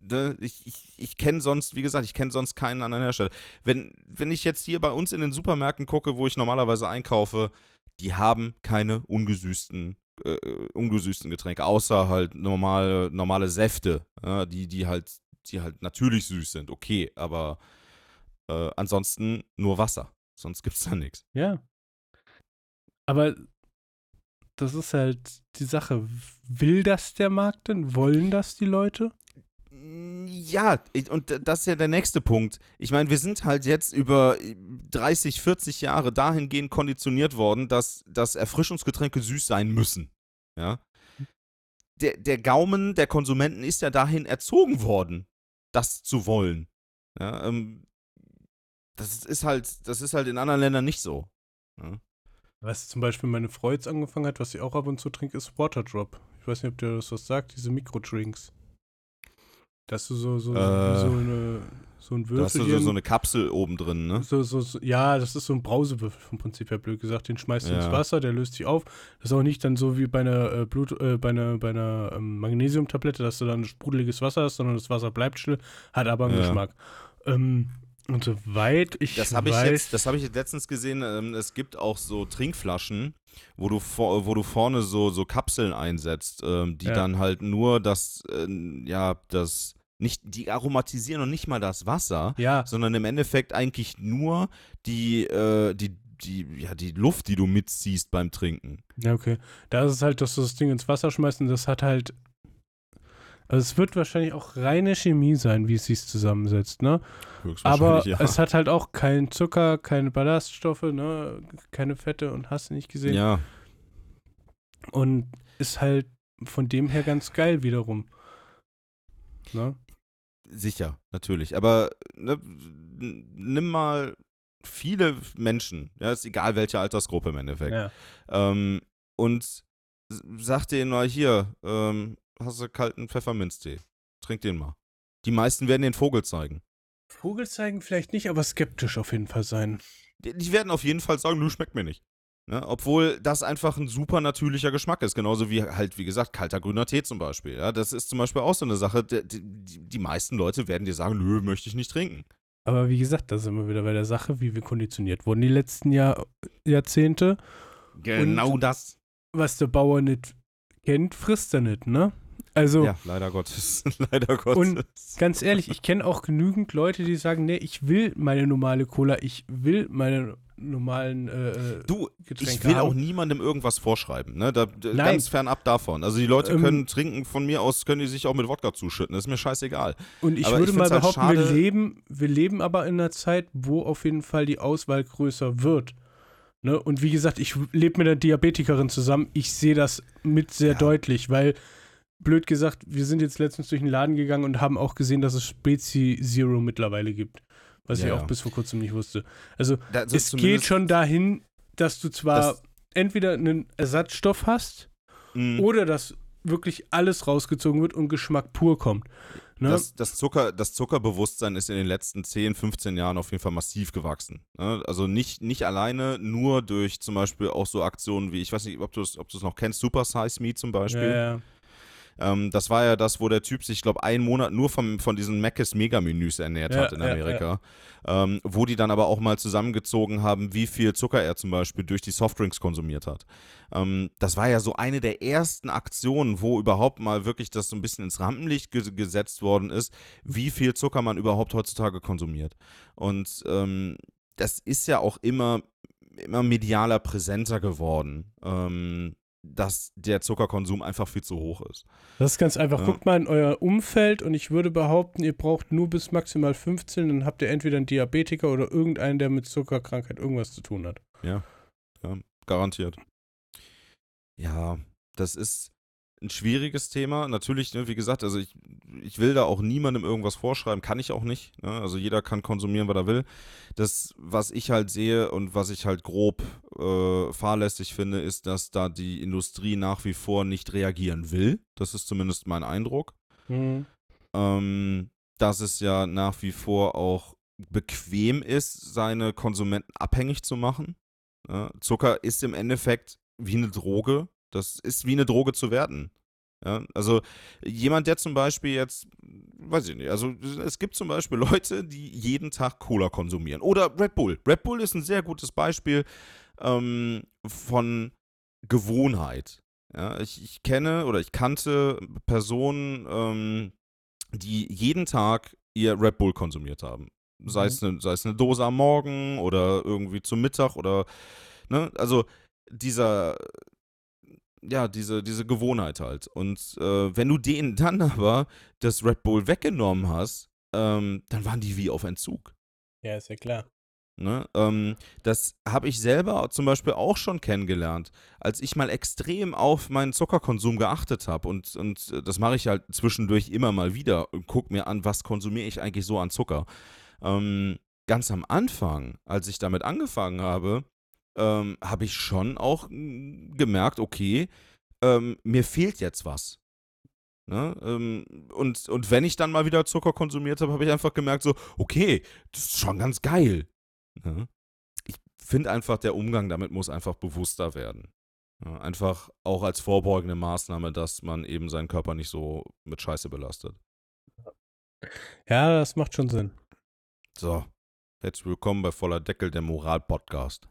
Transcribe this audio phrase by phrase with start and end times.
[0.00, 3.30] ne, ich, ich, ich kenne sonst, wie gesagt, ich kenne sonst keinen anderen Hersteller.
[3.64, 7.50] Wenn, wenn ich jetzt hier bei uns in den Supermärkten gucke, wo ich normalerweise einkaufe,
[7.98, 10.36] die haben keine ungesüßten, äh,
[10.74, 15.10] ungesüßten Getränke, außer halt normale, normale Säfte, ja, die, die halt,
[15.46, 17.58] die halt natürlich süß sind, okay, aber
[18.48, 20.12] äh, ansonsten nur Wasser.
[20.34, 21.26] Sonst gibt's da nichts.
[21.32, 21.62] Ja.
[23.06, 23.34] Aber
[24.56, 26.08] das ist halt die Sache.
[26.48, 27.94] Will das der Markt denn?
[27.94, 29.12] Wollen das die Leute?
[29.70, 32.58] Ja, und das ist ja der nächste Punkt.
[32.78, 34.36] Ich meine, wir sind halt jetzt über
[34.90, 40.10] 30, 40 Jahre dahingehend konditioniert worden, dass, dass Erfrischungsgetränke süß sein müssen.
[40.56, 40.80] Ja.
[42.00, 45.26] Der, der Gaumen der Konsumenten ist ja dahin erzogen worden,
[45.72, 46.68] das zu wollen.
[47.18, 47.87] Ja, ähm,
[48.98, 51.24] das ist halt, das ist halt in anderen Ländern nicht so.
[51.80, 51.98] Ja.
[52.60, 55.34] Was zum Beispiel meine Frau jetzt angefangen hat, was sie auch ab und zu trinkt,
[55.34, 56.18] ist Waterdrop.
[56.40, 58.52] Ich weiß nicht, ob dir das was sagt, diese Mikrodrinks.
[59.86, 61.62] Dass du so, so, Äh, so, eine,
[61.98, 64.22] so ein Da hast du so, so eine Kapsel oben drin, ne?
[64.22, 67.28] so, so, so, ja, das ist so ein Brausewürfel vom Prinzip her, blöd gesagt.
[67.28, 67.92] Den schmeißt du ins Ja.
[67.92, 68.84] Wasser, der löst sich auf.
[69.20, 71.70] Das ist auch nicht dann so wie bei einer, äh, Blut, äh, bei einer, bei
[71.70, 75.58] einer ähm, Magnesiumtablette, dass du dann sprudeliges Wasser hast, sondern das Wasser bleibt still,
[75.92, 76.40] hat aber einen Ja.
[76.40, 76.74] Geschmack.
[77.24, 77.70] Ähm,
[78.10, 81.02] und soweit ich Das habe ich weiß, jetzt, das habe ich jetzt letztens gesehen.
[81.02, 83.14] Ähm, es gibt auch so Trinkflaschen,
[83.56, 86.94] wo du vor, wo du vorne so so Kapseln einsetzt, ähm, die Ja.
[86.94, 88.46] dann halt nur das, äh,
[88.86, 93.98] ja, das nicht, die aromatisieren und nicht mal das Wasser, ja, sondern im Endeffekt eigentlich
[93.98, 94.48] nur
[94.86, 98.82] die, äh, die, die, ja, die Luft, die du mitziehst beim Trinken.
[98.96, 99.38] Ja, okay.
[99.70, 102.14] Da ist es halt, dass du das Ding ins Wasser schmeißt und das hat halt.
[103.48, 107.00] Also es wird wahrscheinlich auch reine Chemie sein, wie es sich zusammensetzt, ne?
[107.64, 108.20] Aber ja.
[108.20, 111.40] es hat halt auch keinen Zucker, keine Ballaststoffe, ne?
[111.70, 113.14] Keine Fette und hast du nicht gesehen.
[113.14, 113.40] ja,
[114.92, 115.26] Und
[115.58, 116.06] ist halt
[116.44, 118.06] von dem her ganz geil wiederum.
[119.52, 119.74] Ne?
[120.46, 121.56] Sicher, natürlich.
[121.56, 124.14] Aber ne, nimm mal
[124.62, 127.72] viele Menschen, ja, ist egal welche Altersgruppe im Endeffekt.
[127.72, 127.90] Ja.
[128.28, 128.80] Ähm,
[129.16, 129.64] und
[130.38, 133.78] sag denen mal hier, ähm, hast du kalten Pfefferminztee?
[134.20, 134.76] Trink den mal.
[135.24, 136.62] Die meisten werden den Vogel zeigen.
[137.08, 139.78] Vogel zeigen vielleicht nicht, aber skeptisch auf jeden Fall sein.
[140.18, 142.02] Die, die werden auf jeden Fall sagen, nö, schmeckt mir nicht.
[142.46, 142.66] Ne?
[142.66, 145.14] Obwohl das einfach ein super natürlicher Geschmack ist.
[145.14, 147.54] Genauso wie halt, wie gesagt, kalter grüner Tee zum Beispiel.
[147.54, 147.72] Ja?
[147.72, 149.04] Das ist zum Beispiel auch so eine Sache.
[149.04, 149.40] Die, die,
[149.88, 152.24] die meisten Leute werden dir sagen, nö, möchte ich nicht trinken.
[152.64, 155.48] Aber wie gesagt, da sind wir wieder bei der Sache, wie wir konditioniert wurden die
[155.48, 156.26] letzten Jahr,
[156.66, 157.38] Jahrzehnte.
[158.02, 158.98] Genau das.
[159.32, 160.34] Was der Bauer nicht
[160.84, 162.12] kennt, frisst er nicht, ne?
[162.58, 163.84] Also, Ja, leider Gottes.
[164.10, 165.16] leider Gottes.
[165.18, 169.16] ganz ehrlich, ich kenne auch genügend Leute, die sagen, nee, ich will meine normale Cola,
[169.22, 171.54] ich will meine normalen äh, äh,
[171.86, 172.88] Du, Getränke ich will haben.
[172.88, 174.52] auch niemandem irgendwas vorschreiben, ne?
[174.52, 174.96] Da, d- Nein.
[175.06, 176.02] ganz fernab davon.
[176.02, 178.72] Also die Leute Ähm, können trinken von mir aus, können die sich auch mit Wodka
[178.74, 179.14] zuschütten.
[179.14, 179.94] Das ist mir scheißegal.
[180.20, 182.94] Und ich Aber würde ich mal halt behaupten, wir schade- leben, wir leben aber in
[182.94, 185.94] einer Zeit, wo auf jeden Fall die Auswahl größer wird.
[186.62, 186.76] Ne?
[186.80, 189.28] Und wie gesagt, ich lebe mit einer Diabetikerin zusammen.
[189.34, 190.78] Ich sehe das mit sehr Ja.
[190.78, 191.54] deutlich, weil,
[192.20, 195.34] blöd gesagt, wir sind jetzt letztens durch den Laden gegangen und haben auch gesehen, dass
[195.34, 197.42] es Spezi Zero mittlerweile gibt.
[197.84, 198.26] Was ich Ja, auch ja.
[198.26, 199.24] bis vor kurzem nicht wusste.
[199.56, 201.42] Also, also es geht schon dahin,
[201.76, 202.62] dass du zwar Das-
[202.94, 204.88] entweder einen Ersatzstoff hast
[205.34, 209.04] Mm, oder dass wirklich alles rausgezogen wird und Geschmack pur kommt.
[209.60, 209.68] Ne?
[209.70, 213.52] Das, das, Zucker, das Zuckerbewusstsein ist in den letzten 10, 15 Jahren auf jeden Fall
[213.52, 214.40] massiv gewachsen.
[214.56, 214.82] Ne?
[214.86, 218.78] Also nicht, nicht alleine, nur durch zum Beispiel auch so Aktionen wie, ich weiß nicht,
[218.80, 221.02] ob du es ob du's noch kennst, Super Size Me zum Beispiel.
[221.02, 221.40] ja, ja.
[222.20, 224.98] Ähm, das war ja das, wo der Typ sich, ich glaube, einen Monat nur vom,
[224.98, 227.60] von diesen Mc's Mega-Menüs ernährt Ja, hat in ja, Amerika.
[228.06, 231.84] Ähm, wo die dann aber auch mal zusammengezogen haben, wie viel Zucker er zum Beispiel
[231.84, 233.24] durch die Softdrinks konsumiert hat.
[233.72, 237.76] Ähm, das war ja so eine der ersten Aktionen, wo überhaupt mal wirklich das so
[237.76, 239.92] ein bisschen ins Rampenlicht ge gesetzt worden ist,
[240.24, 242.56] wie viel Zucker man überhaupt heutzutage konsumiert.
[242.94, 243.96] Und ähm,
[244.36, 245.62] das ist ja auch immer,
[246.16, 248.32] immer medialer präsenter geworden.
[248.42, 249.16] Ähm,
[249.54, 251.84] dass der Zuckerkonsum einfach viel zu hoch ist.
[252.18, 252.80] Das ist ganz einfach.
[252.80, 252.86] Ja.
[252.86, 257.08] Guckt mal in euer Umfeld und ich würde behaupten, ihr braucht nur bis maximal 15,
[257.08, 261.00] dann habt ihr entweder einen Diabetiker oder irgendeinen, der mit Zuckerkrankheit irgendwas zu tun hat.
[261.22, 261.42] Ja,
[262.02, 262.96] ja, garantiert.
[264.36, 264.78] Ja,
[265.16, 265.72] das ist
[266.22, 267.28] ein schwieriges Thema.
[267.28, 268.54] Natürlich, ne, wie gesagt, also ich,
[269.02, 271.60] ich will da auch niemandem irgendwas vorschreiben, kann ich auch nicht.
[271.62, 271.70] Ne?
[271.70, 273.24] Also jeder kann konsumieren, was er will.
[273.76, 276.42] Das, was ich halt sehe und was ich halt grob
[276.78, 281.60] äh, fahrlässig finde, ist, dass da die Industrie nach wie vor nicht reagieren will.
[281.76, 283.14] Das ist zumindest mein Eindruck.
[283.48, 283.86] Mhm.
[284.34, 287.34] ähm, dass es ja nach wie vor auch
[287.70, 290.96] bequem ist, seine Konsumenten abhängig zu machen.
[291.48, 294.28] Ja, Zucker ist im Endeffekt wie eine Droge.
[294.50, 296.10] Das ist wie eine Droge zu werden.
[296.64, 297.20] Ja, also
[297.64, 299.06] jemand, der zum Beispiel jetzt,
[299.58, 300.34] weiß ich nicht, also
[300.64, 303.60] es gibt zum Beispiel Leute, die jeden Tag Cola konsumieren.
[303.60, 304.40] Oder Red Bull.
[304.46, 306.04] Red Bull ist ein sehr gutes Beispiel
[306.60, 308.12] ähm, von
[308.68, 309.62] Gewohnheit.
[309.94, 313.72] Ja, ich, ich kenne oder ich kannte Personen, ähm,
[314.32, 317.08] die jeden Tag ihr Red Bull konsumiert haben.
[317.46, 321.06] Sei, es eine, sei es eine Dose am Morgen oder irgendwie zum Mittag oder,
[321.68, 322.24] ne, also
[322.68, 323.38] dieser,
[324.62, 326.26] ja, diese, diese Gewohnheit halt.
[326.28, 328.46] Und äh, wenn du denen dann aber
[328.80, 332.54] das Red Bull weggenommen hast, ähm, dann waren die wie auf Entzug.
[333.02, 333.64] Ja, ist ja klar.
[334.20, 334.46] Ne?
[334.54, 339.90] Ähm, das habe ich selber zum Beispiel auch schon kennengelernt, als ich mal extrem auf
[339.90, 341.46] meinen Zuckerkonsum geachtet habe.
[341.48, 345.04] Und, und äh, das mache ich halt zwischendurch immer mal wieder und gucke mir an,
[345.04, 346.66] was konsumiere ich eigentlich so an Zucker.
[347.22, 347.78] Ähm,
[348.08, 350.84] ganz am Anfang, als ich damit angefangen habe,
[351.38, 354.48] ähm, habe ich schon auch mm, gemerkt, okay,
[355.02, 356.60] ähm, mir fehlt jetzt was.
[357.46, 357.74] Ne?
[357.80, 361.44] Ähm, und, und wenn ich dann mal wieder Zucker konsumiert habe, habe ich einfach gemerkt,
[361.44, 362.22] so, okay,
[362.52, 363.66] das ist schon ganz geil.
[364.22, 364.48] Ne?
[365.06, 368.12] Ich finde einfach, der Umgang damit muss einfach bewusster werden.
[368.64, 373.28] Ja, einfach auch als vorbeugende Maßnahme, dass man eben seinen Körper nicht so mit Scheiße
[373.28, 373.76] belastet.
[375.48, 376.50] Ja, das macht schon Sinn.
[377.38, 377.64] So,
[378.20, 380.68] herzlich willkommen bei Voller Deckel, der Moral-Podcast.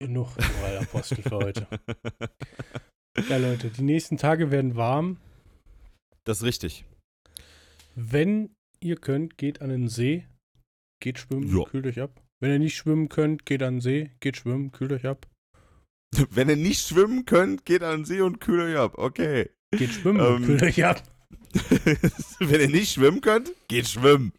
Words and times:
Genug 0.00 0.28
Moralapostel 0.60 1.22
für 1.22 1.36
heute. 1.36 1.66
Ja, 3.30 3.38
Leute, 3.38 3.70
die 3.70 3.80
nächsten 3.82 4.18
Tage 4.18 4.50
werden 4.50 4.76
warm. 4.76 5.16
Das 6.24 6.36
ist 6.36 6.44
richtig. 6.44 6.84
Wenn 7.94 8.54
ihr 8.78 8.96
könnt, 8.96 9.38
geht 9.38 9.62
an 9.62 9.70
den 9.70 9.88
See, 9.88 10.26
geht 11.00 11.18
schwimmen, 11.18 11.48
Ja. 11.56 11.64
kühlt 11.64 11.86
euch 11.86 11.98
ab. 11.98 12.22
Wenn 12.40 12.50
ihr 12.52 12.58
nicht 12.58 12.76
schwimmen 12.76 13.08
könnt, 13.08 13.46
geht 13.46 13.62
an 13.62 13.76
den 13.76 13.80
See, 13.80 14.10
geht 14.20 14.36
schwimmen, 14.36 14.70
kühlt 14.70 14.92
euch 14.92 15.06
ab. 15.06 15.26
Wenn 16.30 16.50
ihr 16.50 16.56
nicht 16.56 16.86
schwimmen 16.86 17.24
könnt, 17.24 17.64
geht 17.64 17.82
an 17.82 18.00
den 18.00 18.04
See 18.04 18.20
und 18.20 18.38
kühlt 18.38 18.60
euch 18.60 18.76
ab. 18.76 18.98
Okay. 18.98 19.48
Geht 19.70 19.92
schwimmen, 19.94 20.20
Ähm, 20.20 20.44
kühlt 20.44 20.62
euch 20.62 20.84
ab. 20.84 21.02
Wenn 22.38 22.60
ihr 22.60 22.68
nicht 22.68 22.92
schwimmen 22.92 23.22
könnt, 23.22 23.50
geht 23.68 23.88
schwimmen. 23.88 24.34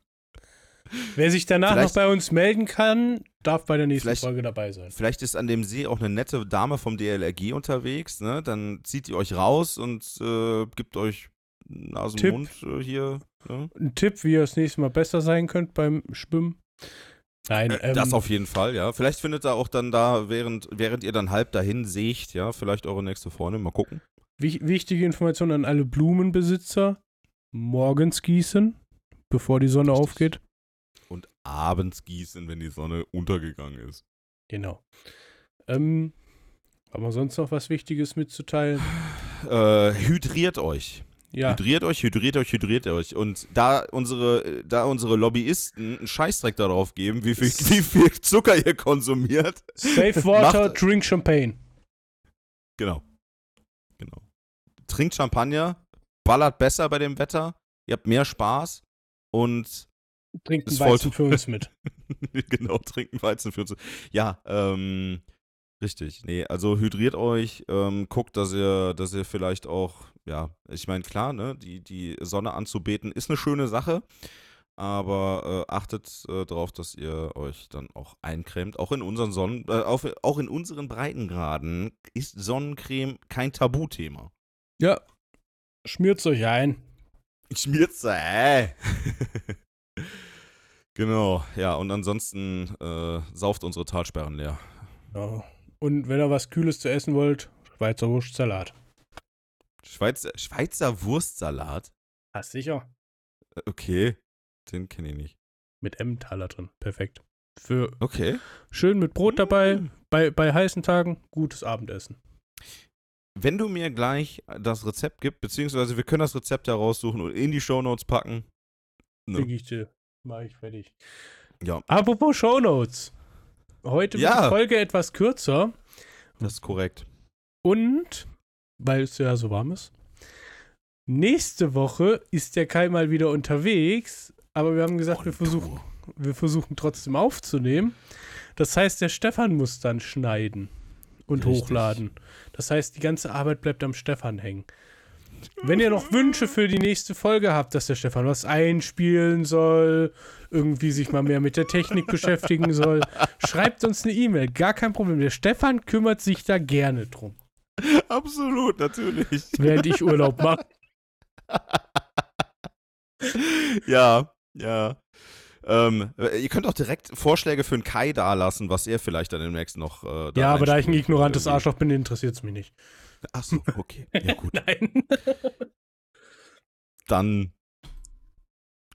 Wer 1.15 1.31
sich 1.31 1.47
danach 1.47 1.71
vielleicht- 1.73 1.95
noch 1.95 2.03
bei 2.03 2.07
uns 2.09 2.31
melden 2.31 2.65
kann, 2.65 3.23
darf 3.43 3.65
bei 3.65 3.77
der 3.77 3.87
nächsten 3.87 4.07
Vielleicht- 4.09 4.23
Folge 4.23 4.41
dabei 4.41 4.71
sein. 4.71 4.91
Vielleicht 4.91 5.21
ist 5.21 5.35
an 5.35 5.47
dem 5.47 5.63
See 5.63 5.87
auch 5.87 5.99
eine 5.99 6.09
nette 6.09 6.45
Dame 6.45 6.77
vom 6.77 6.97
DLRG 6.97 7.53
unterwegs, 7.53 8.19
ne? 8.21 8.41
Dann 8.43 8.81
zieht 8.83 9.07
ihr 9.09 9.15
euch 9.17 9.33
raus 9.33 9.77
und 9.77 10.03
äh, 10.21 10.65
gibt 10.75 10.97
euch 10.97 11.29
Nasen, 11.69 12.17
Tipp. 12.17 12.31
Mund 12.33 12.49
äh, 12.63 12.83
hier. 12.83 13.19
Ne? 13.47 13.69
Ein 13.79 13.95
Tipp, 13.95 14.23
wie 14.23 14.33
ihr 14.33 14.41
das 14.41 14.55
nächste 14.55 14.81
Mal 14.81 14.89
besser 14.89 15.21
sein 15.21 15.47
könnt 15.47 15.73
beim 15.73 16.03
Schwimmen. 16.11 16.55
Nein, 17.49 17.71
Äh, 17.71 17.77
ähm, 17.89 17.95
das 17.95 18.11
auf 18.13 18.29
jeden 18.29 18.45
Fall, 18.45 18.75
ja. 18.75 18.91
Vielleicht 18.91 19.19
findet 19.19 19.45
ihr 19.45 19.53
auch 19.53 19.67
dann 19.69 19.91
da, 19.91 20.27
während, 20.29 20.67
während 20.71 21.03
ihr 21.03 21.11
dann 21.13 21.29
halb 21.29 21.51
dahin 21.53 21.85
secht, 21.85 22.33
ja, 22.33 22.51
vielleicht 22.51 22.85
eure 22.85 23.03
nächste 23.03 23.29
Freundin. 23.31 23.61
Mal 23.61 23.71
gucken. 23.71 24.01
wich- 24.39 24.59
wichtige 24.61 25.05
Information 25.05 25.51
an 25.51 25.65
alle 25.65 25.85
Blumenbesitzer. 25.85 27.01
Morgens 27.53 28.21
gießen, 28.21 28.75
bevor 29.29 29.59
die 29.59 29.67
Sonne 29.69 29.91
Richtig. 29.91 30.03
aufgeht. 30.09 30.41
Abends 31.47 32.03
gießen, 32.05 32.47
wenn 32.47 32.59
die 32.59 32.69
Sonne 32.69 33.05
untergegangen 33.05 33.79
ist. 33.87 34.05
Genau. 34.49 34.83
Ähm, 35.67 36.13
haben 36.91 37.03
wir 37.03 37.11
sonst 37.11 37.37
noch 37.37 37.51
was 37.51 37.69
Wichtiges 37.69 38.15
mitzuteilen? 38.15 38.81
Äh, 39.47 39.93
hydriert 39.93 40.57
euch. 40.57 41.03
Ja, 41.31 41.51
Hydriert 41.51 41.83
euch, 41.83 42.01
hydriert 42.01 42.37
euch, 42.37 42.51
hydriert 42.51 42.87
euch. 42.87 43.15
Und 43.15 43.47
da 43.53 43.85
unsere, 43.91 44.63
da 44.63 44.85
unsere 44.85 45.15
Lobbyisten 45.15 45.99
einen 45.99 46.07
Scheißdreck 46.07 46.55
darauf 46.55 46.95
geben, 46.95 47.23
wie 47.23 47.35
viel, 47.35 47.49
wie 47.69 47.83
viel 47.83 48.11
Zucker 48.19 48.55
ihr 48.55 48.73
konsumiert. 48.73 49.63
Safe 49.75 50.15
Water, 50.25 50.69
Drink 50.69 51.05
Champagne. 51.05 51.53
Genau. 52.77 53.03
Genau. 53.99 54.21
Trinkt 54.87 55.13
Champagner, 55.13 55.75
ballert 56.23 56.57
besser 56.57 56.89
bei 56.89 56.97
dem 56.97 57.19
Wetter, 57.19 57.53
ihr 57.87 57.93
habt 57.93 58.07
mehr 58.07 58.25
Spaß 58.25 58.81
und 59.31 59.87
Ist 60.49 60.77
voll- 60.77 60.91
Weizen 60.91 61.11
für 61.11 61.23
uns 61.23 61.47
mit. 61.47 61.71
genau, 62.49 62.77
trinken 62.79 63.21
Weizen 63.21 63.51
für 63.51 63.61
uns. 63.61 63.75
Ja, 64.11 64.41
ähm, 64.45 65.21
richtig. 65.81 66.23
Nee, 66.25 66.45
also 66.45 66.77
hydriert 66.77 67.15
euch, 67.15 67.63
ähm, 67.67 68.07
guckt, 68.09 68.37
dass 68.37 68.53
ihr, 68.53 68.93
dass 68.93 69.13
ihr 69.13 69.25
vielleicht 69.25 69.67
auch, 69.67 70.05
ja, 70.25 70.49
ich 70.69 70.87
meine, 70.87 71.03
klar, 71.03 71.33
ne, 71.33 71.55
die, 71.55 71.81
die 71.83 72.17
Sonne 72.21 72.53
anzubeten 72.53 73.11
ist 73.11 73.29
eine 73.29 73.37
schöne 73.37 73.67
Sache. 73.67 74.03
Aber 74.79 75.65
äh, 75.67 75.73
achtet 75.73 76.07
äh, 76.29 76.45
darauf, 76.45 76.71
dass 76.71 76.93
ihr 76.93 77.35
euch 77.35 77.67
dann 77.69 77.87
auch 77.95 78.15
eincremt. 78.21 78.77
Auch 78.77 78.91
in 78.91 79.01
unseren 79.01 79.31
Sonnen, 79.31 79.65
äh, 79.67 79.71
auf, 79.81 80.05
auch 80.21 80.37
in 80.37 80.47
unseren 80.47 80.87
Breitengraden 80.87 81.97
ist 82.13 82.39
Sonnencreme 82.39 83.17
kein 83.27 83.51
Tabuthema. 83.51 84.31
Ja, 84.79 85.01
schmiert's 85.83 86.27
euch 86.27 86.45
ein. 86.45 86.75
Schmiert's, 87.51 88.03
äh. 88.03 88.67
genau, 90.97 91.43
ja, 91.55 91.75
und 91.75 91.89
ansonsten 91.91 92.75
äh, 92.81 93.21
sauft 93.33 93.63
unsere 93.63 93.85
Talsperren 93.85 94.35
leer. 94.35 94.59
Ja. 95.13 95.43
Und 95.79 96.07
wenn 96.09 96.19
ihr 96.19 96.29
was 96.29 96.49
Kühles 96.49 96.79
zu 96.79 96.89
essen 96.89 97.13
wollt, 97.13 97.49
Schweizer 97.77 98.09
Wurstsalat. 98.09 98.73
Schweizer, 99.83 100.31
Schweizer 100.35 101.03
Wurstsalat? 101.03 101.91
Ah, 102.35 102.43
sicher. 102.43 102.89
Okay, 103.67 104.17
den 104.71 104.89
kenne 104.89 105.09
ich 105.09 105.15
nicht. 105.15 105.37
Mit 105.81 105.99
Emmentaler 105.99 106.47
drin. 106.47 106.69
Perfekt. 106.79 107.21
Für 107.59 107.91
Okay. 107.99 108.39
schön 108.71 108.99
mit 108.99 109.13
Brot 109.13 109.39
dabei, 109.39 109.81
bei, 110.09 110.29
bei 110.31 110.53
heißen 110.53 110.83
Tagen, 110.83 111.23
gutes 111.31 111.63
Abendessen. 111.63 112.17
wenn 113.39 113.57
du 113.59 113.67
mir 113.69 113.91
gleich 113.91 114.43
das 114.47 114.85
Rezept 114.85 115.21
gibst, 115.21 115.41
beziehungsweise 115.41 115.95
wir 115.95 116.03
können 116.03 116.21
das 116.21 116.35
Rezept 116.35 116.67
heraussuchen 116.67 117.21
und 117.21 117.31
in 117.35 117.51
die 117.51 117.61
Shownotes 117.61 118.05
packen. 118.05 118.45
Ne. 119.29 119.39
Krieg 119.39 119.49
ich 119.51 119.63
dir. 119.63 119.91
Mach 120.25 120.41
ich 120.41 120.55
fertig. 120.55 120.91
Ja, 121.63 121.81
Apropos 121.87 122.35
Shownotes. 122.35 123.13
Heute 123.83 124.17
wird 124.17 124.29
Ja. 124.29 124.43
die 124.43 124.49
Folge 124.49 124.77
etwas 124.77 125.13
kürzer 125.13 125.73
das 126.39 126.53
ist 126.53 126.61
korrekt. 126.61 127.05
und, 127.65 128.27
weil 128.83 129.01
es 129.01 129.17
ja 129.17 129.35
so 129.35 129.49
warm 129.49 129.71
ist, 129.71 129.91
nächste 131.07 131.73
Woche 131.73 132.21
ist 132.31 132.55
der 132.55 132.67
Kai 132.67 132.89
mal 132.89 133.09
wieder 133.09 133.29
unterwegs, 133.29 134.33
aber 134.53 134.75
wir 134.75 134.83
haben 134.83 134.97
gesagt, 134.97 135.25
wir 135.25 135.33
versuchen, 135.33 135.79
wir 136.15 136.35
versuchen 136.35 136.75
trotzdem 136.75 137.15
aufzunehmen. 137.15 137.95
Das 138.55 138.75
heißt, 138.77 139.01
der 139.01 139.09
Stefan 139.09 139.55
muss 139.55 139.79
dann 139.79 139.99
schneiden 139.99 140.69
und 141.25 141.45
Richtig. 141.45 141.63
hochladen. 141.63 142.11
Das 142.51 142.69
heißt, 142.71 142.95
die 142.95 142.99
ganze 143.01 143.31
Arbeit 143.31 143.61
bleibt 143.61 143.83
am 143.83 143.93
Stefan 143.93 144.37
hängen. 144.39 144.65
Wenn 145.63 145.79
ihr 145.79 145.89
noch 145.89 146.11
Wünsche 146.11 146.47
für 146.47 146.67
die 146.67 146.79
nächste 146.79 147.15
Folge 147.15 147.53
habt, 147.53 147.75
dass 147.75 147.87
der 147.87 147.95
Stefan 147.95 148.25
was 148.25 148.45
einspielen 148.45 149.45
soll, 149.45 150.13
irgendwie 150.51 150.91
sich 150.91 151.11
mal 151.11 151.23
mehr 151.23 151.39
mit 151.39 151.57
der 151.57 151.67
Technik 151.67 152.07
beschäftigen 152.07 152.73
soll, 152.73 153.01
schreibt 153.45 153.83
uns 153.83 154.03
eine 154.03 154.13
E-Mail. 154.13 154.49
Gar 154.51 154.73
kein 154.73 154.93
Problem. 154.93 155.19
Der 155.19 155.29
Stefan 155.29 155.85
kümmert 155.85 156.21
sich 156.21 156.43
da 156.43 156.57
gerne 156.57 157.07
drum, 157.07 157.35
Absolut, 158.07 158.79
natürlich. 158.79 159.27
während 159.57 159.85
ich 159.85 160.01
Urlaub 160.01 160.41
mache. 160.41 160.65
ja, 163.87 164.31
ja. 164.53 164.97
Ähm, 165.65 166.11
äh, 166.17 166.41
ihr 166.41 166.49
könnt 166.49 166.65
auch 166.65 166.73
direkt 166.73 167.09
Vorschläge 167.13 167.63
für 167.65 167.75
einen 167.75 167.83
Kai 167.83 168.13
dalassen, 168.13 168.69
was 168.69 168.87
er 168.87 168.99
vielleicht 168.99 169.33
dann 169.33 169.41
demnächst 169.41 169.77
noch. 169.77 170.03
Äh, 170.03 170.31
da 170.31 170.41
Ja, 170.41 170.53
aber 170.53 170.65
da 170.65 170.77
ich 170.77 170.87
ein 170.87 170.93
ignorantes 170.93 171.45
Irgendwie. 171.45 171.53
Arschloch 171.55 171.73
bin, 171.73 171.89
interessiert 171.89 172.35
es 172.35 172.43
mich 172.43 172.53
nicht. 172.53 172.73
Ach 173.33 173.43
so, 173.43 173.61
okay. 173.75 174.07
Ja, 174.13 174.33
gut. 174.35 174.53
Nein. 174.53 175.03
Dann 177.07 177.53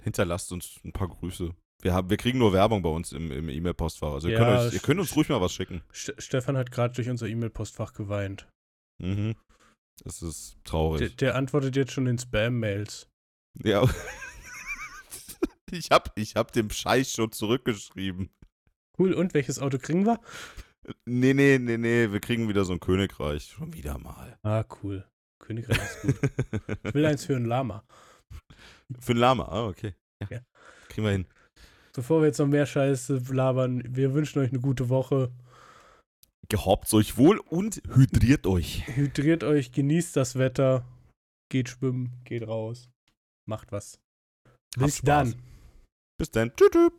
hinterlasst 0.03 0.53
uns 0.53 0.81
ein 0.85 0.93
paar 0.93 1.09
Grüße. 1.09 1.55
Wir, 1.81 1.95
haben, 1.95 2.11
wir 2.11 2.17
kriegen 2.17 2.39
nur 2.39 2.53
Werbung 2.53 2.83
bei 2.83 2.89
uns 2.91 3.13
im, 3.13 3.33
im 3.33 3.49
E-Mail-Postfach. 3.49 4.13
Also 4.13 4.29
ihr, 4.29 4.35
Ja, 4.39 4.45
könnt 4.45 4.59
euch, 4.61 4.75
ihr 4.75 4.81
könnt 4.81 5.01
uns 5.01 5.17
ruhig 5.17 5.29
mal 5.29 5.41
was 5.41 5.53
schicken. 5.53 5.83
St 5.93 6.15
Stefan 6.19 6.57
hat 6.57 6.71
gerade 6.71 6.95
durch 6.95 7.09
unser 7.09 7.27
E-Mail-Postfach 7.27 7.93
geweint. 7.95 8.49
Mhm. 9.01 9.35
Das 10.05 10.23
ist 10.23 10.55
Der, 10.55 10.65
traurig. 10.65 11.17
der 11.17 11.35
antwortet 11.35 11.77
jetzt 11.77 11.93
schon 11.93 12.07
in 12.07 12.19
Spam-Mails. 12.19 13.09
ja. 13.63 13.83
ich 15.71 15.91
hab, 15.91 16.13
ich 16.19 16.37
hab 16.37 16.53
dem 16.53 16.71
Scheiß 16.71 17.13
schon 17.13 17.33
zurückgeschrieben. 17.33 18.31
Cool, 18.99 19.15
und 19.15 19.33
welches 19.35 19.59
Auto 19.59 19.79
kriegen 19.79 20.05
wir? 20.07 20.21
Nee, 21.07 21.35
nee, 21.35 21.59
nee, 21.59 21.77
nee, 21.77 22.11
wir 22.11 22.21
kriegen 22.21 22.49
wieder 22.49 22.65
so 22.65 22.73
ein 22.73 22.81
Königreich. 22.81 23.45
Schon 23.45 23.73
wieder 23.73 23.99
mal. 23.99 24.37
Ah, 24.43 24.65
cool. 24.83 25.07
Königreich 25.39 25.79
ist 25.79 26.03
gut. 26.03 26.17
Ich 26.85 26.95
will 26.95 27.07
eins 27.07 27.25
für 27.25 27.37
ein 27.37 27.45
Lama. 27.45 27.85
Für 29.01 29.13
ein 29.13 29.19
Lama, 29.19 29.45
ah, 29.45 29.67
okay. 29.67 29.95
Ja. 30.23 30.29
Ja. 30.31 30.41
Kriegen 30.89 31.05
wir 31.07 31.13
hin. 31.13 31.27
Bevor 31.95 32.21
wir 32.21 32.27
jetzt 32.27 32.39
noch 32.39 32.47
mehr 32.47 32.67
Scheiße 32.67 33.23
labern, 33.31 33.83
wir 33.87 34.15
wünschen 34.15 34.41
euch 34.41 34.51
eine 34.51 34.61
gute 34.61 34.89
Woche. 34.89 35.31
Gehabt 36.49 36.93
euch 36.95 37.17
wohl 37.17 37.39
und 37.39 37.83
hydriert 37.95 38.47
euch. 38.47 38.87
Hydriert 38.87 39.45
euch, 39.45 39.73
genießt 39.73 40.17
das 40.17 40.37
Wetter, 40.37 40.85
geht 41.51 41.69
schwimmen, 41.69 42.21
geht 42.25 42.47
raus, 42.47 42.91
macht 43.49 43.73
was. 43.73 44.01
Bis 44.77 45.01
dann. 45.03 45.35
Bis 46.19 46.31
dann. 46.31 46.55
Tschüss. 46.57 46.91